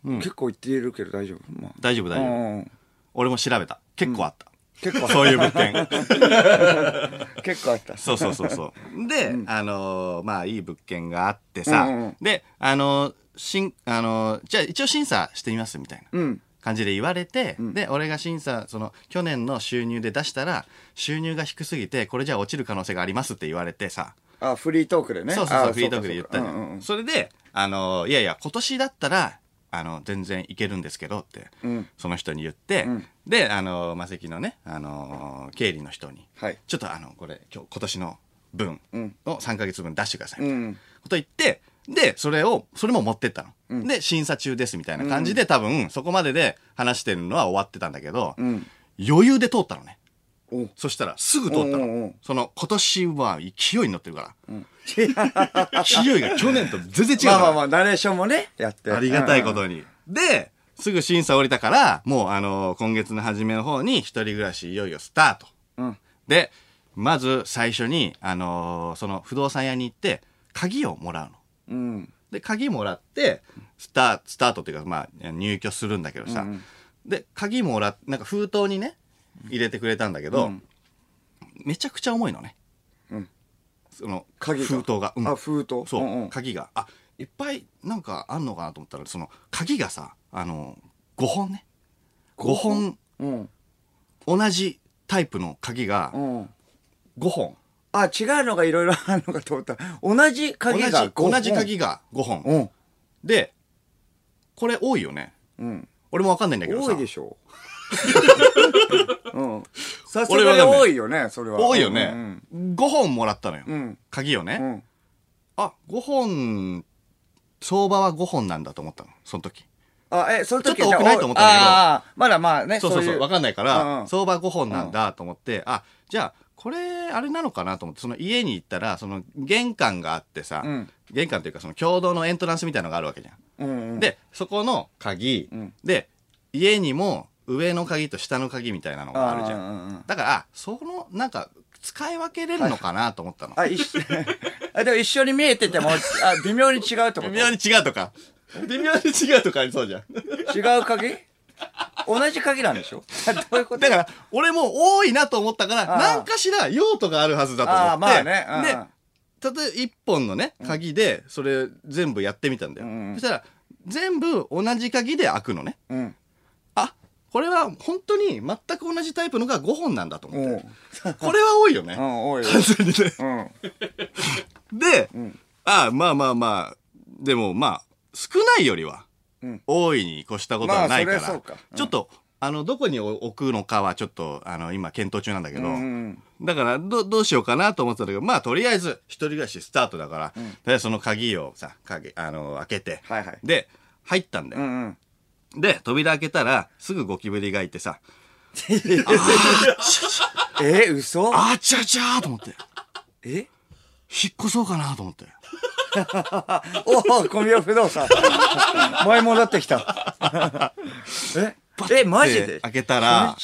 [0.04, 1.62] うん結構言っているけど大丈夫？
[1.62, 2.72] まあ、大丈夫、大丈夫。
[3.14, 3.80] 俺も調べた。
[3.96, 4.51] 結構あった。
[4.82, 5.74] 結構、そういう物件。
[7.44, 7.98] 結構あった。
[7.98, 9.08] そうそうそうそう。
[9.08, 16.42] で、あのーまあ、いい物件があってさ、うんうんで、あのーしん、あのーじゃあ一応審査してみますみたいなうん。
[16.62, 25.34] 感じで言われて、で、俺が審査、その、去年の収入で出したら、収入が低すぎて、これじゃあ落ちる可能性がありますって言われてさ、あ、フリートークでね。
[25.34, 29.40] あそうそうそう、フリートークで言ったじうんうんそれで、あのーいやいや、今年だったら、
[29.72, 36.58] あの、全然いけるんですけどって、うんその人に言って、んで、あのー、マセキのね、あのー経理の人に、はい。
[36.66, 38.18] ちょっとあの、これ、今日、今年の
[38.54, 40.40] 分うんの3ヶ月分出してください。
[40.42, 40.78] うん。
[41.02, 43.88] こと言って、で、それを、それも持ってったの。
[43.88, 48.68] で、審査中ですみたいな感じで、多分、そこまでで話してるのは終わってたんだけど、うん。
[49.00, 49.98] 余裕で通ったのね。
[50.52, 52.16] おそしたら、すぐ通ったおうおうう。
[52.22, 54.56] その、今年は勢いに乗ってるから。
[54.86, 57.38] 勢いが去年と全然違うから。
[57.38, 58.92] まあまあまあ、ナレーションもね、やって。
[58.92, 59.84] ありがたいことに。
[60.08, 65.48] で、すぐ審査降りたから、もうあの今月の初めの方に一人暮らしいよいよスタート。
[65.78, 65.98] うん。
[66.28, 66.52] で、
[66.96, 70.22] まず最初に、あのーその不動産屋に行って、
[70.54, 71.24] 鍵をもら
[71.70, 71.78] うの。
[71.78, 72.14] うん。
[72.32, 73.44] で、鍵もらって、
[73.78, 76.62] スター、スタートっていうか、まあ、入居するんだけどさ、うん
[77.06, 78.98] で、鍵もらっなんか封筒にね、
[79.50, 80.64] 入れてくれたんだけど、うん
[81.64, 82.56] めちゃくちゃ重いのね。
[83.12, 83.30] うん
[83.92, 85.14] その、鍵が封筒が。
[85.16, 85.84] うんあ、封筒？
[85.86, 86.70] そう、んん鍵が。
[86.74, 86.88] あ、
[87.20, 90.78] いっぱいなんかあんのかなと思ったら、その、鍵がさ、あの、
[91.18, 91.66] 5本ね。
[92.38, 93.50] 5本、うん。
[94.26, 96.50] 同じタイプの鍵がうん。
[97.20, 97.58] 5本。
[97.92, 99.78] あ、違うのがいろいろあるのかと思った。
[100.02, 101.32] 同じ同鍵じが5本。
[101.32, 102.42] 同じ鍵が5本。
[102.44, 102.70] うん。
[103.24, 103.54] で、
[104.56, 105.34] これ多いよね。
[105.60, 105.88] うん。
[106.12, 106.88] 俺もわかんないんだけどさ。
[106.88, 107.38] 多いでしょ。
[109.34, 109.64] うん。
[110.08, 111.60] さすがに俺わかんない多いよね、それは。
[111.60, 112.42] 多いようんね。
[112.54, 113.64] 5本もらったのよ。
[113.68, 113.98] うん。
[114.10, 114.58] 鍵をね。
[114.62, 114.84] うん。
[115.58, 116.86] あ、5本、
[117.62, 119.10] 相場は5本なんだと思ったの。
[119.26, 119.66] その時。
[120.12, 123.20] あ、え、その時ちょっと多くないと思ったんだけどまだまあね、そうそうそう。
[123.20, 126.78] わいかんないかうんらう、ん相場5本なんだと思って、あ、じゃあ、これ、
[127.12, 133.68] あれなのかなと思って、その家に行ったら、その玄関があってさ、うん玄関というかその共同のエントランスみたいなのがあるわけじゃん。
[133.68, 134.00] うんうん。
[134.00, 136.08] で、そこの鍵、んで、
[136.54, 140.04] 家にも上の鍵と下の鍵みたいなのがあるじゃん。
[140.08, 141.50] だから、あ、その、なんか、
[141.82, 143.60] 使い分けれるのかなと思ったの。
[143.60, 144.00] あ、一緒、
[144.74, 145.96] あ、でも一緒に見えてても、あ、
[146.46, 147.22] 微妙に違うと？
[147.22, 148.12] 微妙に違うとか。
[148.68, 150.02] 微妙に違うとかありそうじゃん。
[150.56, 151.16] 違う鍵？
[152.08, 153.04] 同じ鍵なんでしょ？
[153.52, 153.82] どういうこと？
[153.82, 157.90] だから、俺も多いなと思ったから、ああ何かしら用途があるはずだと思って。
[157.90, 158.46] ああ、まあね。
[158.50, 162.88] うんで、例えば一本のね、鍵で、それ全部やってみたんだよ。
[162.88, 163.44] うんうんそしたら、
[163.88, 165.78] 全部同じ鍵で開くのね。
[165.90, 166.16] うん。
[166.76, 166.94] あ、
[167.32, 170.58] これは本当に全く同じタイプのが5本なんだと思うん。
[170.58, 170.66] って。
[171.20, 171.96] これは多いよね。
[171.96, 172.50] うん、多いよ。
[172.54, 173.50] 完全にね。
[174.72, 174.80] うん。
[174.80, 176.78] で、んあまあまあまあ、
[177.20, 177.82] でもまあ、
[178.14, 179.06] 少ないよりは、
[179.42, 179.62] うん。
[179.68, 181.54] 多いに越したことはないから、まあか。
[181.72, 181.78] うん。
[181.78, 182.10] ちょっと
[182.44, 193.40] あの、どこに置くのかはちょっと、あの、今検討中なんだけど、うんだから、ど、どうしようかなと思ってたけど、まあ、とりあえず、一人暮らしスタートだから、とりあえずその鍵をさ、鍵、あの、開けて、はいはい。
[193.44, 193.70] で、
[194.06, 194.64] 入ったんだよ。
[194.64, 194.98] うん
[195.54, 195.62] うん。
[195.62, 198.00] で、扉開けたら、すぐゴキブリがいてさ、
[200.64, 201.32] え、嘘？
[201.32, 202.56] あちゃちゃーと思って、
[203.22, 203.36] え？
[204.10, 205.26] 引っ越そうかなと思って。
[206.86, 208.08] おお、小宮不動産。
[209.06, 210.74] 前戻ってきた。
[211.38, 211.56] え？
[211.92, 212.60] え、マジで？
[212.62, 213.36] 開けたら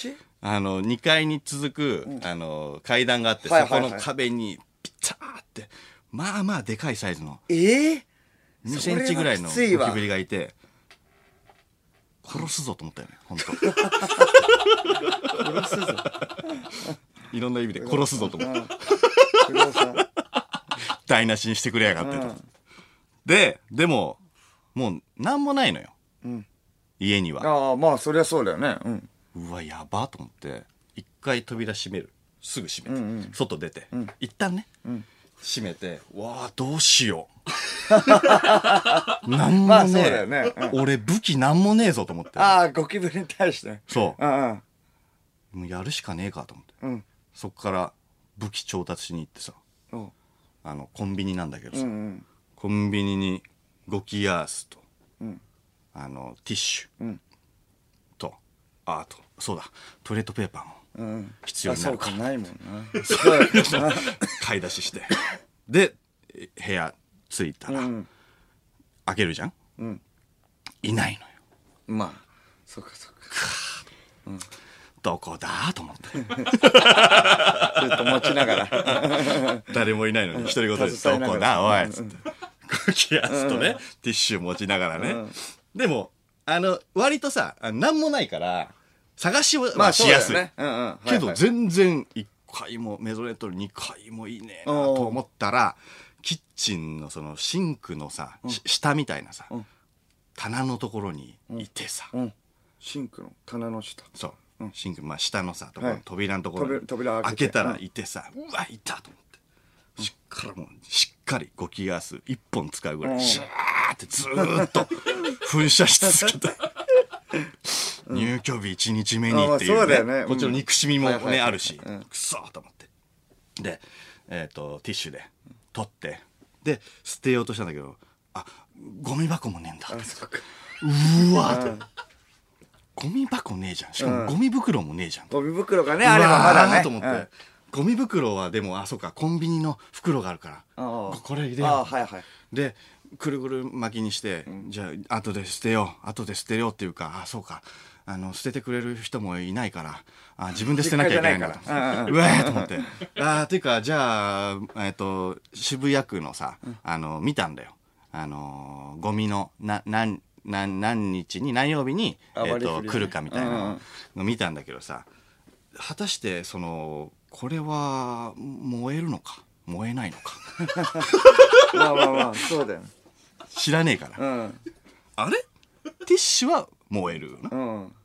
[0.42, 3.82] あの、2階に続く、あの、階段があって、はいはいはい。
[3.82, 5.70] そこの壁に、ピターって、
[6.12, 8.02] まあまあでかいサイズの、えー
[8.66, 10.54] ？2センチぐらいのゴキブリがいて、
[12.24, 13.46] 殺すぞと思ったよね、本当。
[15.64, 15.88] 殺すぞ。
[17.34, 18.76] いろんな意味で殺すぞと思って。
[21.08, 22.28] 台無しにしてくれやがってと。
[22.28, 22.50] うん
[23.26, 24.18] で、でも、
[24.74, 25.90] もう、なんもないのよ。
[26.26, 26.46] ん
[26.98, 27.46] 家には。
[27.46, 28.78] ああ、まあ、そりゃそうだよね。
[28.86, 29.10] うん。
[29.50, 30.64] うわ、やばと思って、
[30.96, 32.10] 一回扉閉める。
[32.42, 33.88] すぐ閉めて、うんうん外出て、
[34.22, 35.04] 一旦ね、ん
[35.42, 37.28] 閉めて、わあ、どうしよ
[39.26, 39.30] う。
[39.30, 40.54] なんもまあ、ねだよね。
[40.56, 42.40] うん俺武器なんもねえぞと思って。
[42.40, 43.82] ああ、ゴキブリに対して。
[43.88, 44.64] そううんうん。
[45.52, 46.74] もうやるしかねえかと思って。
[46.82, 47.04] うん。
[47.34, 47.92] そっから
[48.38, 49.54] 武器調達しに行ってさ、
[49.92, 50.12] うん
[50.68, 52.26] あの、コンビニなんだけどさ、うんうん。
[52.56, 53.42] コンビニに
[53.88, 54.80] ゴキヤースと、
[55.22, 55.42] うん
[55.94, 57.22] あの、ティッシュうん
[58.18, 58.34] と、
[58.86, 59.64] あと、そうだ、
[60.04, 61.36] トイレットペーパーもうん。
[61.46, 62.56] 必要になるかあそうか、ないもんな。
[64.42, 65.04] 買い出しして。
[65.70, 65.96] で、
[66.34, 66.94] え部屋
[67.30, 68.08] 着いたら、なうん。
[69.06, 69.54] 開けるじゃん？
[69.78, 70.02] うん。
[70.84, 71.28] いないのよ。
[71.88, 72.22] まあ、
[72.66, 74.46] そうかそうか。
[75.02, 76.18] どこだと思って。
[76.18, 79.64] ずっと持ちながら。
[79.74, 82.16] 誰もいないのに、独り言で、どこだおいつって。
[82.88, 85.16] ゴキヤースとね、ティッシュ持ちながらね。
[85.76, 86.12] でも、
[86.46, 88.70] あの、割とさ、あなんもないから、
[89.16, 90.26] 探しはまあ、しやすい。
[90.28, 90.54] そうだよね。
[90.58, 90.98] うんうん。
[91.06, 95.76] けど全然1回もメゾネットの2階もいいねと思ったら
[96.22, 99.66] キッチンのそのシンクのさ、し下みたいなさ、ん
[100.36, 102.34] 棚のところにいてさ、うん。
[102.80, 104.04] シンクの棚の下。
[104.14, 104.34] そう、
[104.74, 107.54] シンクまあ下のさとこ扉のところに扉扉開けて。
[107.54, 109.22] たらいてさ、うわいたと思っ
[109.96, 110.04] て。
[110.04, 113.18] しっからもうしっかりゴキガス1本使うぐらうん。
[113.18, 114.88] いシャーってずーっと
[115.50, 116.56] 噴射し続けて。
[118.10, 122.88] 入居日1日目にっていう,、こっちの憎しみもね、あるし、うんくそーと思って。
[123.62, 123.82] で、
[124.30, 125.26] えっとティッシュで
[125.74, 126.22] 取って
[126.64, 127.96] で捨てようとしたんだけど
[128.34, 128.46] あ
[129.02, 131.86] ゴミ箱もねえんだうわーって
[133.00, 133.94] ゴミ箱ねえじゃん。
[133.94, 136.82] しかもゴミ袋もねえじゃん、ゴミ袋がね、あればまだね。
[136.82, 137.28] と思って、うん。
[137.72, 140.64] ゴミ袋はでもあそうかコンビニの袋があるから。
[140.76, 141.68] ここれ入れよう。
[141.70, 142.24] あはいはい。
[142.52, 142.76] で
[143.20, 146.10] くるぐる巻きにして、じゃあ後で捨てよう。
[146.10, 147.62] 後で捨てようっていうかあそうか。
[148.10, 150.04] あの捨ててくれる人もいないから。
[150.38, 152.00] あ自分で捨てなきゃいけないから。
[152.00, 152.80] うんうんうわーと思って。
[153.20, 157.76] あーっていうかじゃあ、えっと渋谷区のさ、あの見たんだよ。
[158.12, 163.82] あのゴミのな何何何日に何曜日に、えっと来るかみたいなうんうん
[164.16, 165.06] の見たんだけどさ
[165.78, 169.44] 果たしてそのこれは燃えるのか？
[169.66, 170.34] 燃えないのか？
[171.76, 172.82] まあまあまあ、そうだよ。
[173.50, 174.60] 知らねえから、うん。
[175.18, 175.46] あれ？
[176.06, 177.50] ティッシュは燃えるよな？
[177.52, 177.56] う
[177.86, 177.96] ん。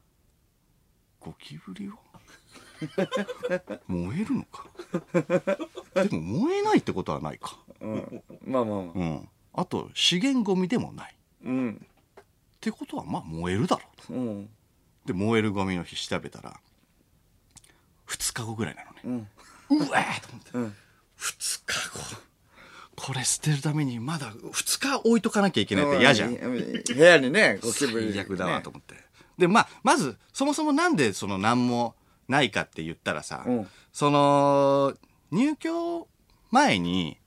[1.21, 1.97] ゴキブリは？
[3.87, 4.67] 燃えるのか？
[6.05, 8.23] でも燃えないってことはないかうん。
[8.45, 8.93] まあまあまあ。
[8.97, 11.87] うんあと資源ゴミでもないうん。
[12.63, 14.13] ってことはまあ燃えるだろうと。
[14.15, 14.49] うん。
[15.05, 16.61] で燃えるゴミの日調べたら
[18.07, 19.29] 2日後ぐらいなのね。
[19.69, 19.79] うん。
[19.79, 20.65] うわーと思って、うん。
[21.19, 22.23] 2日後。
[22.95, 26.37] これ捨てるためにまだ2日置いとかなきゃいけないって嫌じゃん。
[26.37, 28.13] 部屋にね、ゴキブリ。
[28.13, 28.95] 最悪だわと思って、
[29.39, 31.97] でまあまずそもそもなんでその何も
[32.29, 33.69] ないかって言ったらさ、うん。
[33.93, 34.95] その
[35.33, 36.07] 入居
[36.53, 37.19] 前に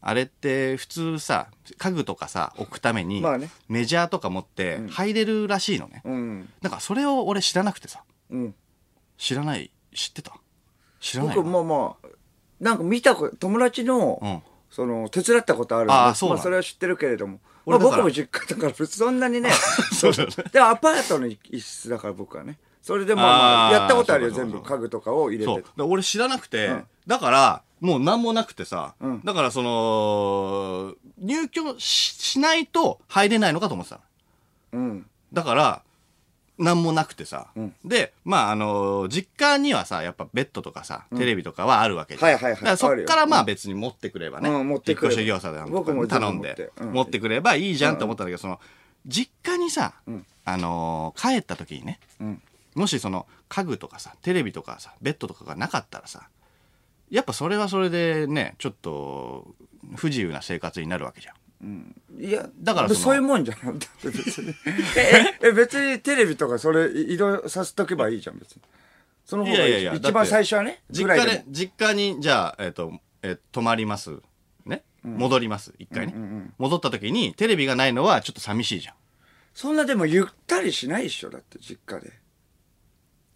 [0.00, 6.48] あれって普通さ家具とかさ置くためにまあねメジャーとか持って入れるらしいのね、うん。
[6.62, 8.54] だからそれを俺知らなくてさうん。
[9.18, 9.70] 知らない？
[9.94, 10.32] 知ってた？
[11.00, 12.06] 知らない僕、まあまあ、
[12.60, 16.36] なんか見たこと、友達の、うんその、手伝ったことあるんでああそうなの？
[16.36, 17.40] まあ、それは知ってるけれども。
[17.64, 19.50] まあ、俺だから僕も実家だから、別にそんなにね。
[19.98, 22.58] そうねで、アパートの一室だから、僕はね。
[22.86, 24.62] それでまあまあ、あーやったことあるよ、全部。
[24.62, 25.60] 家具とかを入れそう。
[25.60, 26.84] だて俺知らなくて、うん。
[27.08, 29.22] だから、もう何もなくてさ、うん。
[29.24, 34.02] だからその、入居ししないと入れないのかと思ってたの。
[34.74, 35.06] うん。
[35.32, 35.82] だから、
[36.58, 37.74] 何もなくてさ、うん。
[37.84, 42.30] で、まあ、あの実家にはさ、やっぱベッドとかさ、テレビとかはあるわけじゃん。
[42.34, 42.60] はいはいはい。
[42.60, 45.12] だからそっからまあ別に持ってくればね、うん持ってくれば。
[45.12, 47.18] 引っ越し業者で頼んで持って。
[47.18, 48.60] くればいいじゃんと思ったんだけど、その、
[49.08, 50.24] 実家にさ、ん。
[50.48, 52.42] あの帰った時にね、うん。
[52.76, 56.28] もしその家具とかさテレビとかさベッドとかがなかったらさ
[57.10, 59.54] やっぱそれはそれでねちょっと
[59.96, 61.34] 不自由な生活になるわけじゃん
[62.18, 63.78] いや、だからそういうもんじゃん。
[63.78, 64.54] だって別に。
[64.94, 68.62] え、え、別にテレビとかそれ移動させとけばいいじゃん、別に。
[69.24, 70.82] その方がいいいやいやいや一番最初はね。
[70.90, 74.20] 実家で実家にじゃあ、えっとえー泊まります
[74.66, 74.82] ね？
[75.02, 76.14] 戻ります一回ね、
[76.58, 78.94] 戻った時にテレビがないのはちょっと寂しいじゃん
[79.54, 82.12] そんなでもゆったりしないでしょ、だって実家で。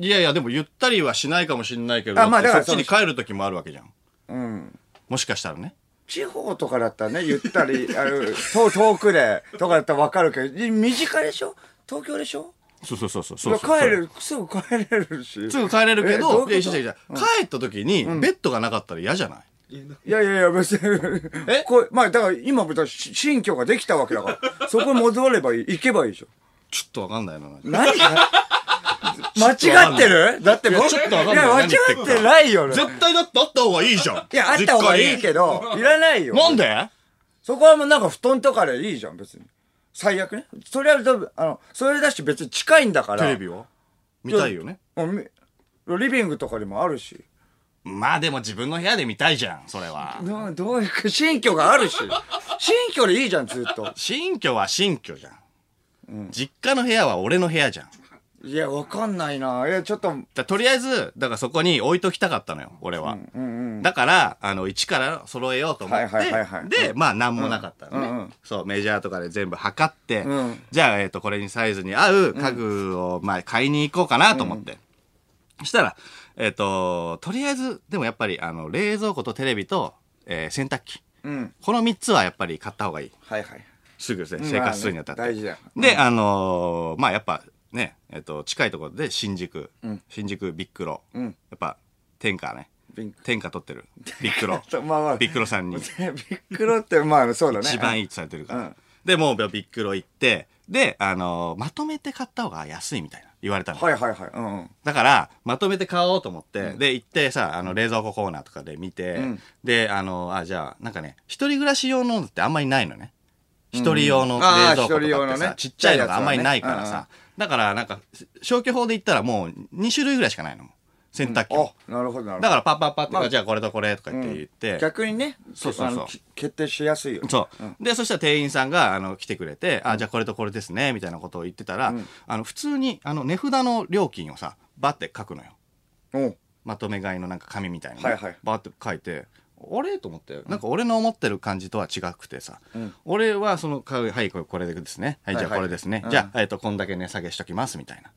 [0.03, 3.91] いやいやでもゆったりはしないかもしれないけどあまあだからそっちに帰る時もあるわけじゃん
[4.29, 4.79] うん。
[5.09, 5.75] もしかしたらね
[6.07, 8.11] 地方とかだったらね、ゆったり、あの、
[8.53, 11.55] 遠遠くで、とかだったらわかるけど、身近でしょ？
[11.89, 12.53] 東京でしょ？
[12.83, 15.49] そうそうそうそういやそうそう帰れる、すぐ帰れるし。
[15.53, 16.77] すぐ帰れるけえど、いや、ういうこと？
[16.77, 19.77] 違う違う帰った時に、ベッドがなかったら嫌じゃない？
[19.77, 20.81] いやいやいや、別に。
[21.47, 26.27] えこうまあ、だから今、だからし新居ができたわけだから、そこに戻ればいい、行けばいいでしょ。
[26.73, 27.49] ちょっとわかんないな。
[27.63, 28.29] 何が
[29.37, 30.39] 間違ってる？
[30.43, 32.75] だっていやちょっとわかんないいや、間違ってないよね。
[32.75, 34.17] 絶対だってあった方がいいじゃん。
[34.33, 36.35] いや、あった方がいいけど、 いらないよ。
[36.35, 36.89] なんで？
[37.43, 39.43] そこはもうなんか布団とかでいいじゃん、別に。
[39.93, 40.47] 最悪ね。
[40.71, 41.01] それは
[41.37, 43.23] あの、それだし別に近いんだから。
[43.23, 43.65] テレビは
[44.23, 44.79] 見たいよね。
[45.87, 47.25] リビングとかでもあるし。
[47.83, 50.19] まあでも自分の部屋で見たいじゃん、それは。
[50.23, 51.97] どどういう、新居があるし。
[52.59, 53.91] 新居でいいじゃん、ずっと。
[53.97, 56.29] 新居は新居じゃん。
[56.31, 57.89] 実家の部屋は俺の部屋じゃん。
[58.43, 59.69] いや、わかんないな。
[59.69, 63.19] いや、ちょっと、だとりあえず、だからそこに置いときたかったのよ、俺は。
[63.83, 74.79] だから、あの、一から揃えようと思って、はいはいはいはいで、まあ、なんもなかったのね、うんうんそう、メジャーとかで全部測って、うんじゃあ、えっ、と、これにサイズに合う家具を、まあ、買いに行こうかなと思って。
[75.59, 75.97] そしたら、
[76.37, 81.03] えっ、と、とりあえず、でもやっぱり、あの、冷蔵庫とテレビと、えー洗濯機。
[81.25, 81.55] うん。
[81.61, 83.13] この3つはやっぱり買った方がいい。
[83.21, 83.67] はいはい。
[83.99, 85.21] すぐですね、生活するにあたって。
[85.21, 89.71] 大事だよで、あのーまあ、やっぱね、えっ、と、近いところで新宿、
[90.09, 91.25] 新宿ビックロ、ん。
[91.25, 91.77] やっぱ
[92.19, 92.69] 天下ね。
[92.95, 93.87] ビッ、天下取ってる。
[94.21, 95.17] ビックロ、 まあまあ。
[95.17, 95.77] ビックロさんに。
[95.79, 97.69] ビックロって、まあ、そうだね。
[97.69, 98.61] 一番いいとされてるから。
[98.61, 98.77] うん。
[99.05, 103.81] で、もうビックロ行って、で、あのーまとめて買った方が安いみたいな言われたの。
[103.81, 104.31] はいはいはい。
[104.33, 104.71] うんうん。
[104.85, 109.41] だから、まとめて買おうと思って、で、行ってさ、あの、冷蔵庫コーナーとかで見て、ん。
[109.65, 113.13] で、あの、あ、じゃあ、なんかね、一人暮らし用のってあんまりないのね。
[113.73, 117.07] 一人用の冷蔵庫とかってさ、ちっちゃいのがあんまりないからさ、
[117.37, 118.01] だからなんか、
[118.43, 120.65] 消去法で言ったらもう2種類ぐらいしかないの。
[121.13, 121.75] 洗濯機も。
[121.89, 122.43] あ、なるほどなるほど。
[122.43, 126.07] だからパッパッパって、まあじゃあこれとこれとか言って言って、逆にね、そうそうそう。
[126.35, 127.23] 決定しやすいよ。
[127.29, 127.49] そ
[127.81, 127.85] う。
[127.85, 131.95] で、そしたら店員さんが、あの、来てくれて、あ、じゃあこれとこれですね、みたいなことを言ってたら、
[132.27, 136.37] あの、普通に、あの、値札の料金をさ、バッて書くのよ。
[136.65, 138.37] まとめ買いのなんか紙みたいなの、はいはい。
[138.45, 139.27] バーって書いて、
[139.61, 139.99] あれ？
[139.99, 142.61] と思って、なんか俺の思ってる感じとは違くてさ、
[143.05, 145.19] 俺はその買う、はい、これですね。
[145.25, 145.51] はい、じゃあはい。
[145.51, 146.03] はいこれですね。
[146.05, 146.11] うん。
[146.11, 148.11] じゃあ、えっ、と、こんだけ値下げしときます、みたいな。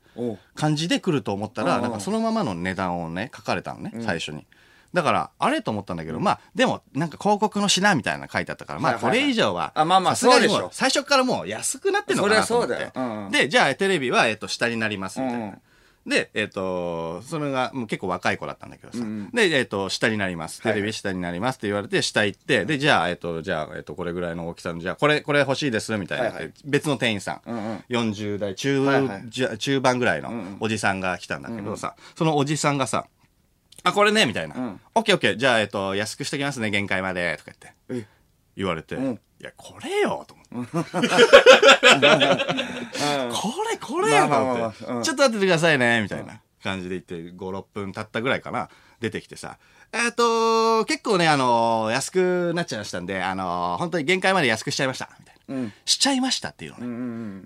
[0.55, 1.79] 感じで来ると思ったら、う。
[1.79, 4.45] んなんかそのままの値段をね、書かれたのね、最初に。
[4.93, 9.19] だから、あれと思ったんだけど、まあ、でも、なんか広告の品みたいなの書いてあったから、まあ、こはいはい。
[9.19, 10.69] はいれ以上は、あまあまあそうでしょ。
[10.71, 12.73] 最初からもう安くなってんのかなと思って。
[12.75, 13.07] そりゃそうだよ。
[13.09, 13.25] うん。
[13.25, 15.57] うんで、じゃあ、テレビは、えっ、と、下になります、みたいな。
[16.05, 19.05] うんうんで、えっ、と、それがもう結構若い子だったんだけどさ。
[19.33, 20.61] で、えっ、と、下になります。
[20.61, 26.53] テレビ下になりますって言われて、下行って、で、じゃあ、えっ、と、じゃあ、えっ、と、これぐらいの大きさの、じゃあ、これ、これ欲しいです、みたいな、はいはい。
[26.65, 27.49] 別の店員さん。
[27.49, 27.83] んうん。
[27.89, 29.57] 40代中、はいはい。
[29.57, 33.07] 中盤ぐらいのおじさんが来たんだけどさ、そのおじさんがさ、
[33.83, 34.55] あ、これね、みたいな。
[34.55, 34.81] ん。
[34.95, 37.51] オッケーオッケー、じゃあ、えっ、と、安くしときますね、限界まで、とか
[37.87, 38.05] 言って。
[38.05, 38.07] え。
[38.57, 39.13] 言われて、ん。
[39.13, 40.42] いや、これよ、と思って。
[40.53, 40.59] こ
[43.69, 49.57] れ、これよ、とまあまあまあ思ってまあうんちょっと待っててくださいね、みたいな感じで言って、5、6分経ったぐらいかな、出てきてさ、
[49.91, 55.55] えっ、と、結構ね、あの安くなっちゃいましたんで、あの本当に限界まで安くしちゃいました、みたいな。
[55.55, 56.85] うんしちゃいましたっていうのね。
[56.85, 57.45] うん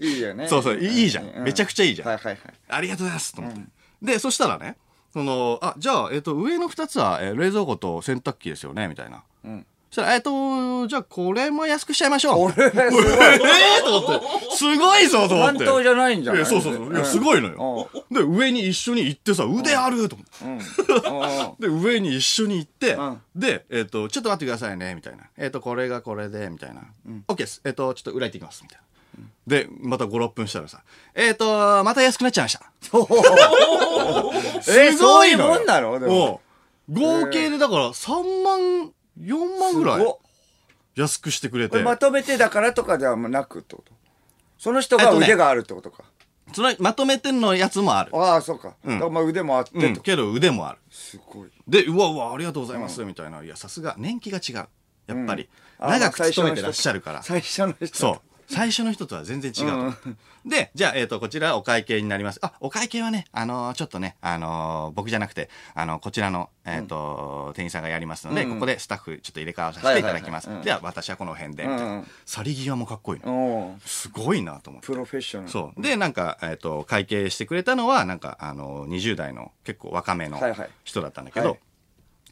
[0.00, 0.06] うん。
[0.06, 0.46] いいよね。
[0.48, 1.44] そうそう、いいじゃん。
[1.44, 2.08] めちゃくちゃいいじゃん。
[2.08, 2.38] はいはいはい。
[2.68, 3.60] ありがとうございますと思って。
[4.02, 4.76] で、そしたらね、
[5.12, 9.22] その、あ、じゃあ、えっ、と、上の二つは、えー冷蔵庫と洗濯機ですよね、みたいな。
[9.48, 12.52] んそしたら、えっ、と、じゃあ、これも安くしちゃいましょう。
[12.52, 13.04] これ、すごい。
[13.06, 15.58] ええと思って、すごいぞと思って。
[15.58, 16.46] 担当じゃないんじゃない？
[16.46, 16.94] そうそうそう。
[16.94, 17.88] いや、すごいのよお。
[18.14, 21.04] で、上に一緒に行ってさ、腕あると思って。
[21.06, 21.14] うん。
[21.16, 25.24] おうで、上に一緒に行ってうん、で、えっ、と、ちょっと待ってくださいね、みたいな。
[25.38, 26.82] えっ、と、これがこれで、みたいな。
[27.28, 27.60] OK です。
[27.64, 28.84] えっ、と、ちょっと裏行ってきます、みたいな。
[29.46, 30.82] で、また5、6分したらさ、
[31.14, 32.70] えっ、と、また安くなっちゃいました。
[34.68, 36.40] えすごいのよそういうもんなのでも
[36.88, 40.18] うん合計でだから3万、4万ぐらいすごっ
[40.96, 41.70] 安くしてくれて。
[41.70, 43.92] これまとめてだからとかではなくってこと？
[44.58, 46.04] その人が腕があるってことか。
[46.54, 48.16] それまとめてんのやつもある。
[48.16, 48.76] ああ、そうか。
[48.84, 50.00] だからまあ腕もあってうん、と。
[50.00, 50.78] けど腕もある。
[50.90, 51.50] すごい。
[51.68, 53.42] で、うわうわ、ありがとうございます、みたいな。
[53.42, 54.68] いや、さすが、年季が違う。
[55.06, 55.48] やっぱり。
[55.78, 57.22] あ長く勤めてらっしゃるから。
[57.22, 57.88] 最初の人。
[57.94, 58.20] そう。
[58.48, 60.10] 最初の人とは全然違うと思って。
[60.46, 62.38] で、じゃあ、えっ、と、こちらお会計になります。
[62.40, 70.48] あ、お会計はね、あのーちょっとね、あのー僕じゃなくて、あのこちらの、えっ、と、店員さんがやりますので、うんここでスタッフちょっと入れ替わらせていただきます。
[70.48, 73.32] はいはいはいうんでは、私はこの辺で、うんうん去り際もかっこいいの。
[73.32, 74.94] おーすごいなと思ってプ。
[74.94, 75.50] ロフェッショナル。
[75.50, 75.82] そう。
[75.82, 81.58] で、なんか、えっ、と、会計してくれたのは、なんか、あの、20代の結構若めのはいはい人だったんだけど、はい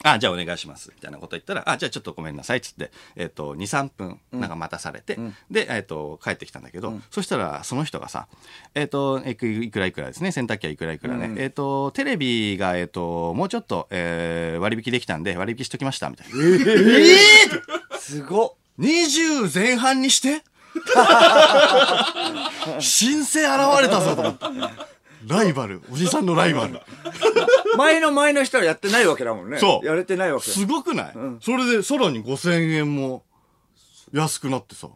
[0.03, 0.93] あ、じゃあお願いします。
[0.95, 2.61] みたいなこと言ったら、あ、じゃあちょっとごめんなさい。
[2.61, 5.19] つって、えっ、と、2、3分、なんか待たされて、
[5.51, 8.27] で、えっ、と、帰ってきたんだけど、そしたら、その人がさ、
[8.75, 10.31] えっ、と、いくいくらいくらですね。
[10.33, 11.35] 洗濯機はいくらいくらね。
[11.39, 16.11] えっ、と、テレビが、えっ、と、もうちょっと、えー割引できたんで、割引しときました。
[16.11, 17.99] みたいな。
[17.99, 18.53] すごっ。
[18.79, 20.43] 20前半にして？
[22.81, 23.49] 新星現
[23.83, 24.94] れたぞと思って。
[25.27, 25.83] ライバル。
[25.91, 26.81] おじさんのライバル。
[27.77, 29.59] 前の前の人はやってないわけだもんね。
[29.59, 30.51] そうやれてないわけ。
[30.51, 33.25] すごくない、それでさらに5000円も
[34.13, 34.89] 安くなってさ。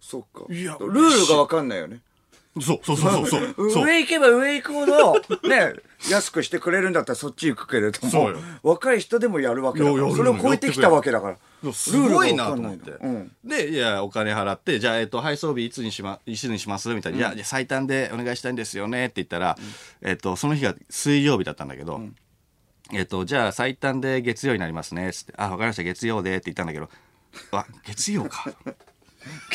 [0.00, 0.52] そっか。
[0.52, 2.00] いやルールがわかんないよね。
[2.60, 5.14] そうそうそうそう 上行けば上行くほど、
[5.46, 5.74] ね、
[6.10, 10.10] 安くしてくれるんだったらそっち行くけれどもそうよ、若い人でもやるわけだから。
[10.10, 11.36] それを超えてきたわけだから。
[11.72, 13.32] すごいなと思ってうん。
[13.44, 16.92] で、いや、お金払って、じゃあ、えっと、配送日いつにしま、いつにします？
[16.94, 17.18] みたいな。
[17.18, 19.06] いや、じゃあ最短でお願いしたいんですよね？
[19.06, 19.56] って言ったら、
[20.02, 22.00] えっと、その日が水曜日だったんだけど、
[22.92, 25.12] えっと、じゃあ最短で月曜になりますね？
[25.12, 26.36] つって、あ、わかりました、月曜で？
[26.36, 26.88] って言ったんだけど、
[27.52, 28.52] あ、月曜か。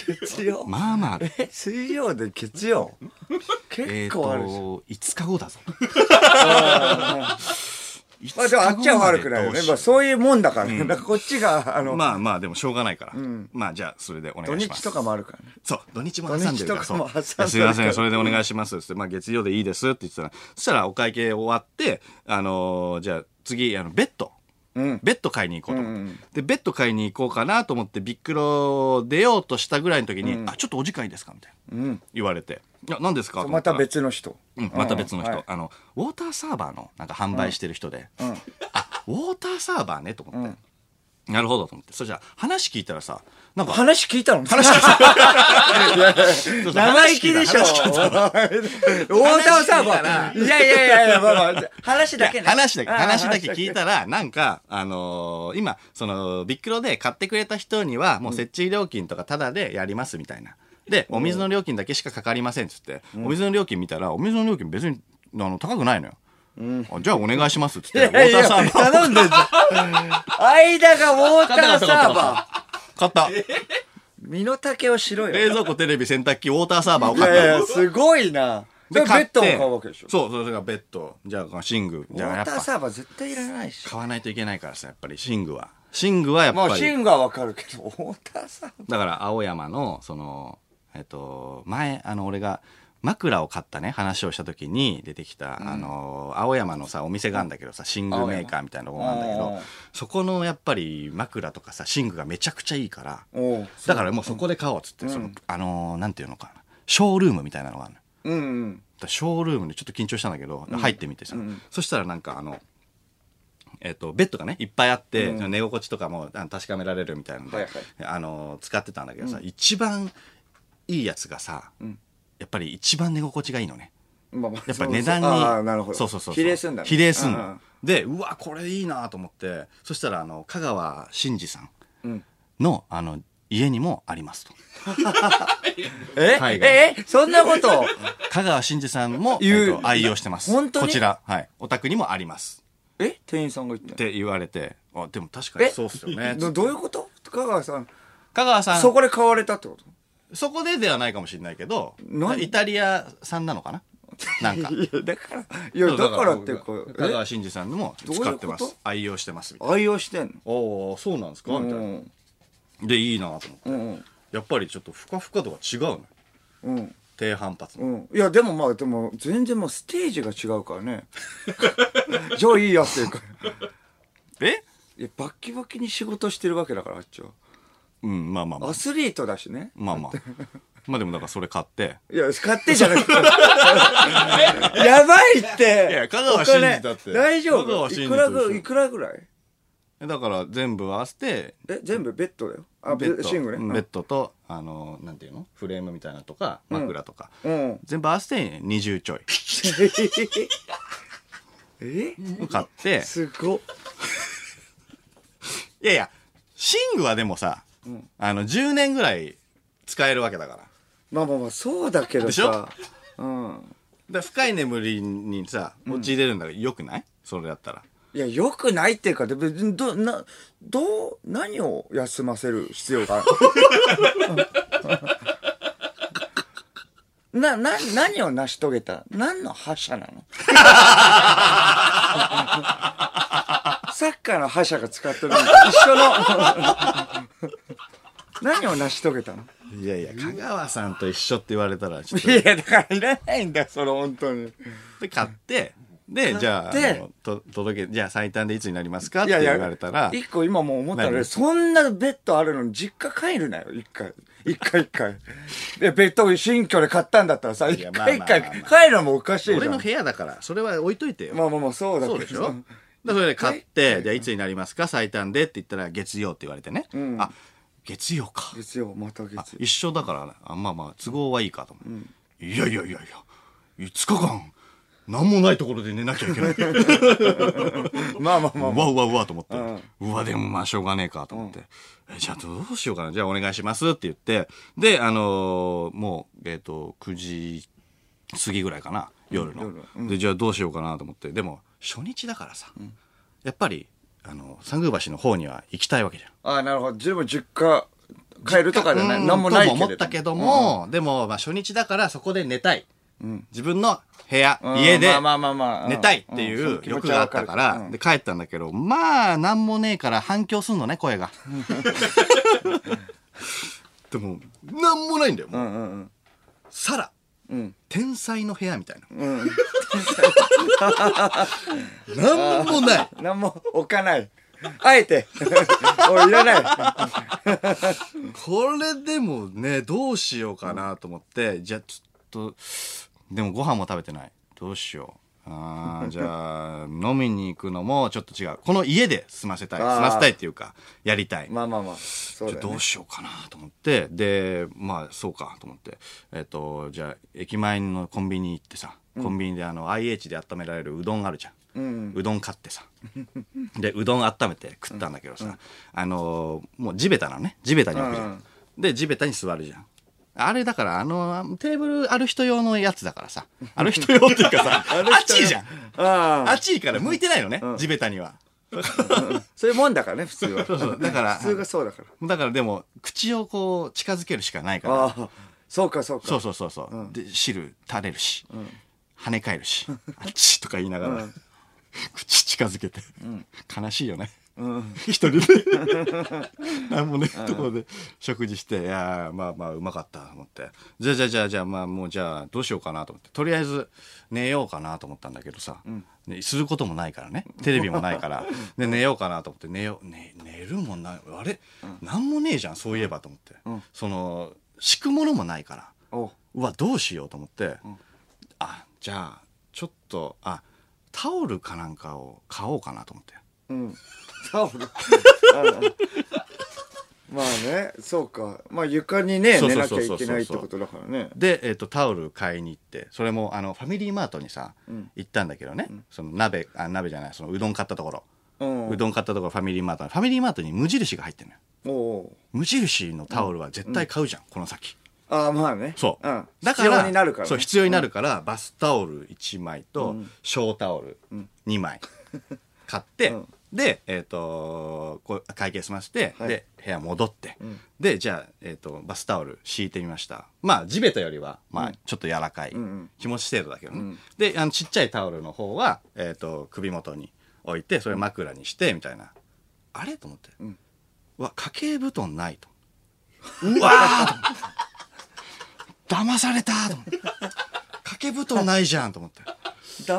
[0.06, 0.66] 月曜？
[0.68, 2.98] まあまあ、え、水曜で月曜？
[3.30, 3.38] えっ
[3.70, 4.54] 結構あるし。
[4.54, 5.60] と、5日後だぞ。
[8.38, 9.62] まあでもあっちは悪くないよね。
[9.68, 10.80] まあそういうもんだからね。
[10.80, 13.14] うんだからこっちが、あの、まあまあ、でもしょうがないから。
[13.54, 14.82] まあ、じゃあ、それでお願土いします。
[14.82, 15.56] 日とかもあるからね。
[15.64, 17.24] そう、土日も挟んでるから、土日とか。
[17.48, 18.78] すいません、それでお願いします。
[18.78, 24.32] って、まあ、月曜でいいですって言ってたら、そしたらお会計終わって、あのーじゃあ次、あの、ベッド。
[24.76, 25.00] うん。
[25.04, 31.84] ベッド買いに行こうと思って、うんうんで、ベッド買いに行こうかなと思って、ビックロ出ようとしたぐらいの時に、あ、ちょっとお時間いいですかみたいな。
[31.84, 32.02] うん。
[32.14, 32.62] 言われて。
[32.88, 34.38] いや、何ですかまた別の人。
[34.58, 38.32] うん、また別の人、はいあの、ウォーターサーバーのなんか販売してる人で、うん。
[38.74, 40.58] あ、ウォーターサーバーねと思って。
[41.32, 41.94] なるほどと思って。
[41.94, 43.22] そしたら話聞いたらさ、
[43.56, 44.46] なんか、話聞いたの？
[44.46, 44.82] 話聞い
[46.64, 46.74] た。
[46.74, 47.60] 生意気でしょ？
[47.60, 47.92] ウォー
[49.44, 50.44] ターサーバー。
[50.44, 52.48] いやいやいやいや、まあまあ、話だけね。
[52.48, 60.56] 話だけ、話だけ聞いたら、なんか、あのー今、その、ビックロで買ってくれた人には、もう設置料金とかタダでやりますみたいな。
[60.88, 65.02] で、お水の料金だけしかかかりませんっつって、お水の料金見たら、お水の料金別に、
[65.36, 66.14] あの、高くないのよ。
[66.92, 69.42] あじゃあお願いしますっつって、ウォーターサーバー頼んでんじゃん。
[70.44, 72.51] 間がウォーターサーバー。
[73.10, 73.30] 買った。
[74.22, 75.34] 身の丈をしろよ。
[75.34, 78.66] 冷蔵庫、テレビ、洗濯機、ウォーターサーバーを買ったのいやいや、すごいな。
[78.92, 80.10] それベッドも買うわけでしょ？
[80.10, 81.16] そう、それがベッド。
[81.26, 82.08] じゃあ、寝具。
[82.10, 83.90] ウじゃあ、やっぱ、ォーターサーバー絶対いらないし。
[83.90, 85.70] 買わないといけないからさ、やっぱり寝具は。
[86.02, 86.80] 寝具はやっまあ、ぱり。
[86.80, 90.58] シンガーわかるけど、ウォーターサーバだから青山のその
[90.94, 92.62] えっと前あの俺が
[93.02, 99.60] 枕を買ったね話をした時に出てきた、あの青山のさお店があるんだけどさ寝具メーカーみたいなとこがあるんだけど
[99.94, 103.24] そこのやっぱり枕とかさ寝具がめちゃくちゃいいから
[103.88, 108.00] だからもうそこで買おうっつって、そのあのなんていうのかなショールームみたいなのがあるの。
[108.24, 108.82] うんうん。
[109.08, 111.36] ショールームでちょっと緊張したんだけど、入ってみてさ、
[111.70, 112.60] そしたらなんかあの
[113.80, 118.06] えっとベッドがねいっぱいあって、寝心地とかもあの確かめられるみたいなので、はいはい。
[118.06, 120.12] あの使ってたんだけどさ、一番
[120.88, 121.72] いいやつがさ、
[122.42, 123.92] やっぱり一番寝心地がいいのね。
[124.32, 125.40] まあまあやっぱ値段にそう。
[125.40, 125.98] そうああ、なるほど。
[125.98, 126.90] そうそうそう比例すんだね。
[126.90, 131.70] 比例すんの、うんでうわこれいいなと思ってそしたらあの香川真司さん
[132.04, 132.24] うん。
[132.60, 134.54] の,、あの家にもありますと。
[136.16, 136.40] え？
[136.62, 136.96] え？
[136.98, 137.04] え？
[137.08, 137.84] そんなこと？
[138.30, 140.52] 香川真司さんも、えっと愛用してます。
[140.52, 140.88] 本当に？
[140.88, 141.20] こちら。
[141.26, 141.50] はい。
[141.60, 142.64] お宅にもあります。
[143.00, 143.20] え？
[143.26, 144.76] 店員さんが言ってって言われて。
[144.94, 145.70] あでも確かにえ？
[145.70, 146.36] そうっすよね。
[146.38, 147.10] どどういうこと？
[147.32, 147.88] 香川さん、
[148.34, 148.82] 香川さん。
[148.82, 149.84] そこで買われたってこと？
[150.34, 153.82] そこでではないかもしれないけど何イタリア産なのかな？
[154.42, 154.70] なんか。
[154.74, 155.42] いや、だから、
[155.74, 158.76] いや、だからってこう、香川真司さんでも使ってます。
[158.84, 159.74] 愛用してますみたいな。
[159.76, 160.52] 愛用してんの？
[160.52, 161.52] おおそうなんですか？
[161.54, 161.76] みたいな。
[161.78, 162.12] うん
[162.84, 163.70] でいいなと思って。
[163.70, 166.06] うんやっぱりちょっとふかふか度が違うの
[166.64, 166.96] うん。
[167.18, 167.86] 低反発の。
[167.86, 168.10] うん。
[168.14, 171.04] いやでもまあでも全然もうステージが違うからね。
[172.38, 173.20] じゃあいいやっていうか。
[174.42, 174.64] え？
[174.98, 177.30] いやバッキバキに仕事してるわけだからあっちは
[178.04, 178.70] うんまあまあまあ。
[178.72, 179.72] アスリートだしね。
[179.76, 180.12] まあまあ。
[180.88, 181.98] まあでもだからそれ買って。
[182.12, 183.14] いや買ってじゃなくて。
[184.84, 185.90] やばいって。
[185.92, 187.12] いや香川真司だって。
[187.12, 187.20] お金。
[187.20, 189.28] 大丈香川夫真司いくらと一緒ぐいくらぐらい？
[190.08, 191.54] だから全部合わせて。
[191.70, 192.66] え全部ベッドだよ。
[192.82, 193.30] あベベッド。
[193.30, 193.58] シングね。
[193.58, 193.70] うん。
[193.70, 195.46] ベッドとあのなんていうの？
[195.54, 197.80] フレームみたいなのとか枕とか、うん。
[197.84, 199.20] 全部合わせて20ちょい。
[201.82, 202.16] え？
[202.52, 203.04] 買って。
[203.04, 203.60] すごっ。
[205.84, 206.10] いやいや
[206.94, 207.64] 寝具はでもさ、
[208.20, 209.38] あの10年ぐらい
[209.86, 210.60] 使えるわけだから。
[211.12, 212.52] まあまあまあそうだけどでしょ？
[212.54, 212.70] さ
[213.18, 213.76] うん。
[214.10, 217.04] で深い眠りにさ陥れるんだからよくない？
[217.24, 217.82] それだったら。
[218.14, 220.26] いや、よくないっていうか、で別にど、な、
[220.62, 223.24] どう、何を休ませる必要があ
[227.34, 227.40] る？
[227.40, 229.06] な、な、何を成し遂げた？
[229.10, 230.26] 何の覇者なの？
[233.94, 235.48] サッカーの覇者が使ってるのと一
[235.90, 236.04] 緒の。
[238.42, 239.44] 何を成し遂げたの？
[239.74, 244.52] いやいや香川さんと一緒って言われたらちょっといや、だからいらないんだよ、それ、本当に。
[245.00, 245.74] で買って
[246.10, 251.24] でじゃああのと届けじゃあ最短でいつになりますかって言われたら一個今もう思ったら、何？
[251.24, 254.14] そんなベッドあるのに実家帰るなよ、一回。
[254.44, 255.18] 一回一回。
[255.80, 259.58] で、ベッド新居で買ったんだったらさ、一や回一回帰るのもおかしいじゃん。
[259.60, 262.18] 俺の部屋だからそれは置いといてよまあまあまあ、そうだけど。
[262.18, 262.56] そうでしょ？
[263.06, 264.88] でそれで買って、じゃあいつになりますか？
[264.88, 266.88] 最短でって言ったら月曜って言われてね。
[266.96, 267.32] んあ、
[267.86, 268.54] 月曜か。
[268.56, 269.40] 月曜、また月曜。
[269.42, 272.46] あ一緒だから、あまあまあ都合はいいかと思う。
[272.46, 273.00] いやいやいやいや、
[273.80, 274.52] 5日間、
[275.08, 276.56] 何もないところで寝なきゃいけない。
[278.20, 278.90] まあまあまあまあ。
[278.92, 279.56] うわうわうわと思って、
[280.00, 281.64] うわでもまあしょうがねえかと思って、
[282.10, 283.12] えじゃあどうしようかな。
[283.12, 284.48] じゃあお願いしますって言って。
[284.78, 287.70] であのーもうえっ、と9時
[288.46, 289.10] 過ぎぐらいかな。
[289.32, 289.64] 夜の、
[289.96, 290.08] 夜。
[290.08, 291.32] でじゃあどうしようかなと思って。
[291.32, 292.72] でも初日だからさ、
[293.44, 293.88] やっぱり
[294.24, 296.98] あの三宮橋の方には行きたいわけじゃんああ、なるほど。
[296.98, 297.88] 十分実家
[298.48, 299.20] 帰るとかじゃない。
[299.20, 302.86] うんなんもないとも思ったけども、でも、まあ、初日だからそこで寝たい。
[303.52, 304.00] 自分の
[304.30, 311.30] 部屋、うん家でまあまあまあまあ寝たいってうんいそう欲があったから、うんで帰ったんだけど、まあ、なんもねえから反響すんのね、声が。
[314.12, 314.40] でも、
[314.72, 315.50] なんもないんだよ。
[315.50, 316.10] もう。
[316.70, 317.12] さら、
[317.52, 317.76] うん。
[317.90, 319.08] 天才の部屋みたいな。
[319.12, 319.52] うん。
[322.16, 323.10] なんもない。
[323.22, 324.30] なんも置かない。
[324.80, 325.28] あえて。
[326.10, 326.64] おい、いらない。
[328.46, 332.56] これでもね、どうしようかなと思って、じゃあちょっと、
[333.30, 334.32] でもご飯も食べてない。
[334.56, 335.16] どうしよ
[335.46, 335.50] う。
[335.50, 338.58] あーじゃあ、飲みに行くのもちょっと違う。
[338.64, 339.82] この家で済ませたい。
[339.82, 340.74] あー済ませたいっていうか、
[341.04, 341.50] やりたい。
[341.50, 341.96] まあまあまあ。
[341.96, 342.80] そうだじゃあどう。
[342.80, 345.98] しようかなと思って、で、まあそうかと思って、
[346.32, 351.54] えっ、と、じゃあ駅前のコンビニ行ってさ、コンビニであの IH で温められるうどんあるじゃん。
[351.76, 352.14] うん。
[352.16, 352.84] うどん買ってさ。
[353.78, 355.58] で、うどん温めて食ったんだけどさ、
[355.94, 357.58] あのーもう地べたなのね。
[357.64, 358.28] 地べたに置くじゃん。
[358.28, 358.44] うん
[358.78, 359.86] で、地べたに座るじゃん。
[360.48, 363.46] あれだから、あの、テーブルある人用のやつだからさ。
[363.76, 365.66] ある人用っていうかさ、 あっちいじゃん。
[365.98, 368.34] あっちいから向いてないのね、地べたには。
[369.56, 370.66] そういうもんだからね、普通は。
[371.00, 372.28] だから、普通がそうだから。
[372.28, 375.30] だからでも、口をこう、近づけるしかないから。
[375.68, 376.28] そうか、そうか。
[376.28, 378.46] そうそうそうそう、で汁垂れるし、
[379.20, 379.86] 跳ね返るし
[380.18, 381.28] あっちとか言いながら、
[382.14, 383.02] 口近づけて、
[383.76, 384.32] 悲しいよね、
[385.08, 385.40] 一人で。
[386.90, 387.86] なんもねところで
[388.20, 388.82] 食事して。
[388.82, 390.70] いやーまあまあうまかったと思って。
[391.00, 393.30] じゃあじゃあじゃあじゃあまあもうじゃあどうしようかなと思って。
[393.32, 393.90] とりあえず
[394.32, 395.82] 寝ようかなと思ったんだけどさ、
[396.28, 397.46] ねすることもないからね。
[397.62, 398.46] テレビもないから。
[398.78, 399.68] で寝ようかなと思って。
[399.68, 401.22] 寝よう、ね、寝るもんない。
[401.28, 401.60] あれ、
[402.02, 402.30] なん。
[402.30, 403.56] もねえじゃんそういえばと思って、
[403.94, 405.90] その敷くものもないから。
[406.12, 406.32] おう。
[406.56, 407.78] うわどうしようと思って、
[408.60, 409.42] あじゃあ
[409.72, 410.62] ちょっとあ
[411.12, 413.34] タオルかなんかを買おうかなと思って
[413.72, 413.96] うん。
[414.52, 414.80] タオル。
[417.32, 418.60] まあね、そうか。
[418.70, 421.30] まあ床にね、そう寝そうそうそうなきゃいけないってことだからね。
[421.36, 424.74] で、えっとタオル買いに行ってそれもあのファミリーマートにさ、
[425.16, 428.24] 行ったんだけどね、その鍋あ鍋じゃないそのうどん買ったところ、
[428.60, 428.90] うん。
[428.90, 431.52] うどん買ったところファミリーマートファミリーマートに無印が入ってる
[431.86, 434.98] のよ無印のタオルは絶対買うじゃん、この先
[435.30, 435.94] ああ、まあね。
[435.96, 436.48] そう、うん。
[436.62, 437.50] だから必要になるからね。
[437.50, 441.18] そう必要になるから、バスタオル1枚と、小タオル
[441.66, 442.02] 2枚
[442.86, 446.48] 買って、うんでえっ、とこう会計済ませて、はい。
[446.50, 447.58] で部屋戻って、
[448.00, 450.48] でじゃあ、えー、とバスタオル敷いてみました。
[450.62, 453.10] まあ地べたよりは、まあ、ちょっと柔らかい、んうん。
[453.20, 457.32] 気持ち程度だけどね、であのちっちゃいタオルの方は、えー、と首元に
[457.64, 459.32] 置いてそれ枕にしてみたいな、
[459.94, 460.18] あれ？
[460.18, 462.70] と思って、うわ掛け布団ないと。
[463.64, 467.18] うわー騙されたと思って。
[467.20, 469.41] 掛け布団ないじゃんと思って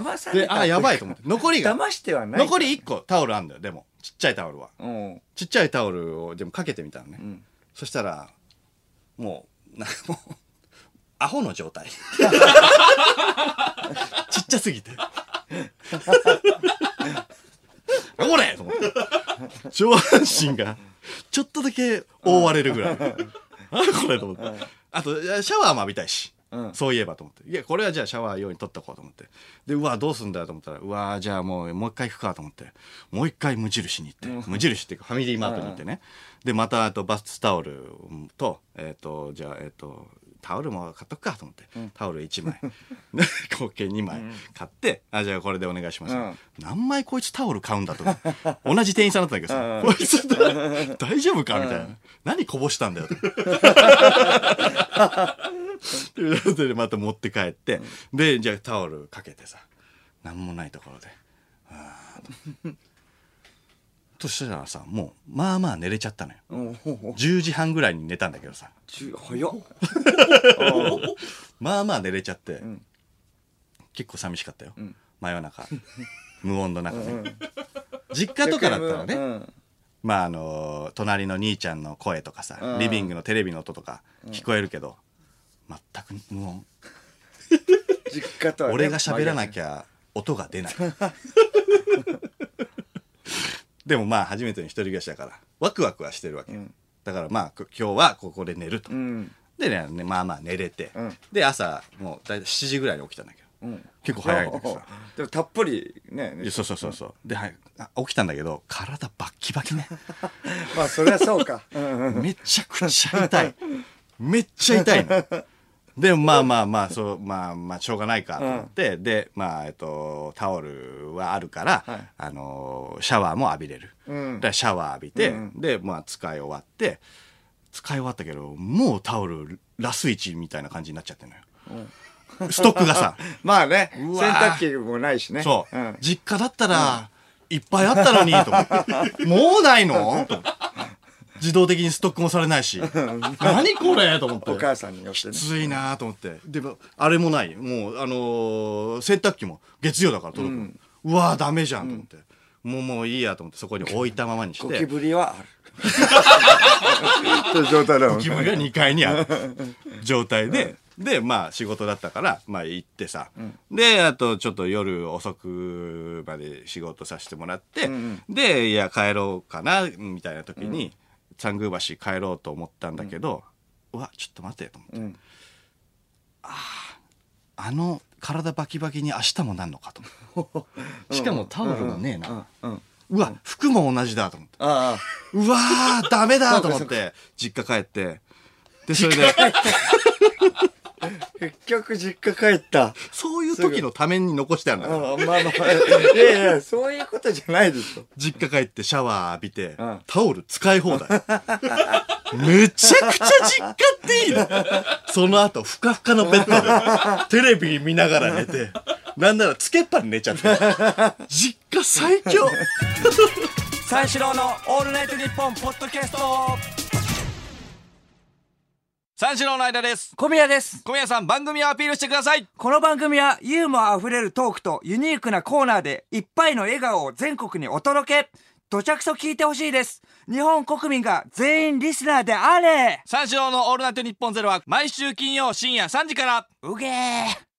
[0.00, 0.54] 騙された。
[0.54, 1.22] であやばいと思って。
[1.26, 1.74] 残りが。
[1.76, 2.40] 騙してはない。
[2.40, 3.60] 残り1個タオルあんだよ。
[3.60, 4.70] でもちっちゃいタオルは。
[4.78, 5.22] うん。
[5.34, 7.44] ちっちゃいタオルをでもかけてみたのね、ん。
[7.74, 8.30] そしたら
[9.16, 10.34] もうなんか もう
[11.18, 11.86] アホの状態。
[14.30, 14.90] ちっちゃすぎて。
[18.18, 18.92] おれと思って。
[19.70, 20.76] 上半身が
[21.30, 22.94] ちょっとだけ覆われるぐらい。
[22.94, 22.96] あ
[24.04, 24.66] これと思って。
[24.90, 26.74] あとシャワーも浴びたいし、うん。
[26.74, 27.50] そういえばと思って。
[27.50, 29.24] いやこれはじゃあシャワー用に取っとこうと思って。
[29.66, 32.66] でうわどうすんだよと思ったらうわじゃあもうもう一回行くかと思って。
[33.10, 36.00] もう一回無印に行って、無印っていうかファミリーマートに行ってね、
[36.44, 37.94] でまたあとバスタオル
[38.36, 40.06] とえっ、とじゃあえっ、と
[40.42, 41.64] タオルも買っとくかと思って、
[41.94, 42.60] タオル1枚。
[43.14, 43.24] で
[43.58, 44.20] 合計2枚
[44.52, 46.38] 買って、あじゃあこれでお願いします、うん。
[46.58, 48.34] 何枚こいつタオル買うんだと思って
[48.64, 50.26] 同じ店員さんだったんだけどさ、こいつ
[50.98, 51.86] 大丈夫かみたいな、
[52.24, 53.26] 何こぼしたんだよとと
[56.20, 57.80] いうことでまた持って帰って、
[58.12, 59.58] でじゃあタオルかけてさ
[60.24, 61.06] 何もないところで
[64.22, 66.38] ととしたらさもうまあまあ寝れちゃったのよ。
[66.50, 67.12] うんほうほう。
[67.12, 68.70] 10時半ぐらいに寝たんだけどさ。
[68.86, 69.50] 早っ。
[71.58, 72.80] まあまあ寝れちゃって、ん。
[73.92, 74.94] 結構寂しかったよ、ん。
[75.20, 75.66] 真夜中。
[76.42, 77.36] 無音の中ね、
[78.12, 79.52] 実家とかだったらね、うん。
[80.02, 82.78] まああの隣の兄ちゃんの声とかさ、うん。
[82.78, 84.96] リビングのテレビの音とか聞こえるけど、
[85.68, 86.66] 全く無音。
[88.12, 90.74] 実家とはね 俺が喋らなきゃ音が出ない
[93.86, 96.74] でもまあ初めての一人暮らしだからワクワクはしてるわけよ、ん。
[97.04, 99.30] だからまあく今日はここで寝ると、うん。
[99.58, 101.16] でねねまあまあ寝れて、うん。
[101.32, 103.48] で朝もう大体7時ぐらいに起きたんだけど。
[103.62, 103.88] うん。
[104.02, 104.86] 結構早いんだけどさ。
[105.16, 107.14] でもたっぷりねいやそうそうそうそう。
[107.24, 109.88] で、はい、あ起きたんだけど体バッキバキね。
[110.76, 111.62] まあそりゃそうか。
[111.74, 113.54] うんうん めちゃくちゃ痛い。
[114.18, 115.44] めっちゃ痛いの
[115.96, 122.08] でもまあまあまあそうまあまあしょうがないかと思って、でまあえっとタオルはあるから、はい。
[122.16, 124.40] あのシャワーも浴びれる、うん。
[124.52, 126.98] シャワー浴びて、うんでまあ使い終わって
[127.72, 131.32] 使い終わったけどもうタオルラス1みたいな感じになっちゃってる
[131.74, 131.86] のよ、
[132.50, 133.16] ストックがさ。
[133.44, 135.42] まあね洗濯機もないしね。
[135.42, 137.10] そう、ん実家だったら、
[137.50, 138.66] いっぱいあったのにと思っ
[139.10, 139.24] て。
[139.26, 139.94] もうないの？
[139.94, 140.38] と思って
[141.42, 142.80] 自動的にストックもされないし。
[143.40, 144.18] 何これ？
[144.20, 144.50] と思って。
[144.52, 145.34] お母さんによってね。
[145.34, 146.38] きついなと思って。
[146.46, 147.56] でもあれもない。
[147.56, 150.56] もうあのー洗濯機も月曜だから届く。
[150.56, 150.68] の、
[151.04, 152.16] うわーダメじゃんと思って、
[152.62, 155.48] もうもういいやと思ってそこに置いたままにしゴてキブリはある。
[157.52, 159.26] そういう状態だもんゴキブリが2階にある。
[160.02, 163.30] 状態で、で、まあ仕事だったから、まあ行ってさ、
[163.70, 167.90] で、あとちょっと夜遅くまで仕事させてもらって、
[168.28, 170.92] で、いや帰ろうかな、みたいな時に、
[171.42, 173.42] 三宮橋帰ろうと思ったんだけど、
[173.92, 174.98] うわ、ちょっと待てと思って。
[175.00, 175.16] ん
[177.56, 180.02] あの体バキバキに明日もなんのかと
[180.34, 181.14] 思って。
[181.14, 182.46] しかもタオルもねえな。
[182.62, 184.56] うんうわ、服も同じだと思って。
[184.58, 184.98] ああ
[185.34, 188.22] うわー、ダメだと思って、 実家帰って。
[188.86, 189.34] で、それで、
[191.38, 195.14] 結局実家帰ったそういう時のために残してあるんだあよ。
[195.14, 201.08] あまあまあいやいやそういうことじゃないでしょ実家帰ってシャワー浴びてうん、タオル使い放題。
[202.34, 203.76] めちゃくちゃ実家っ
[204.06, 204.48] ていいの。
[205.12, 208.70] その後、ふかふかのベッドで、テレビ見ながら寝て、
[209.16, 210.48] なんならつけっぱに寝ちゃって。
[211.28, 212.48] 実家最強
[213.86, 216.81] 三四郎のオールナイトニッポンポッドキャスト
[219.22, 220.82] 三四郎の間です小宮です。
[220.82, 228.30] 小宮さん番組をアピールしてくださいこの番組はユーモア溢れるトークとユニークなコーナーでいっぱいの笑顔を全国にお届け。
[228.68, 230.02] どちゃくそ聞いてほしいです。
[230.28, 237.51] 日本国民が全員リスナーであれ三四郎のオールナイトニッポンゼロは毎週金曜深夜3時からうげー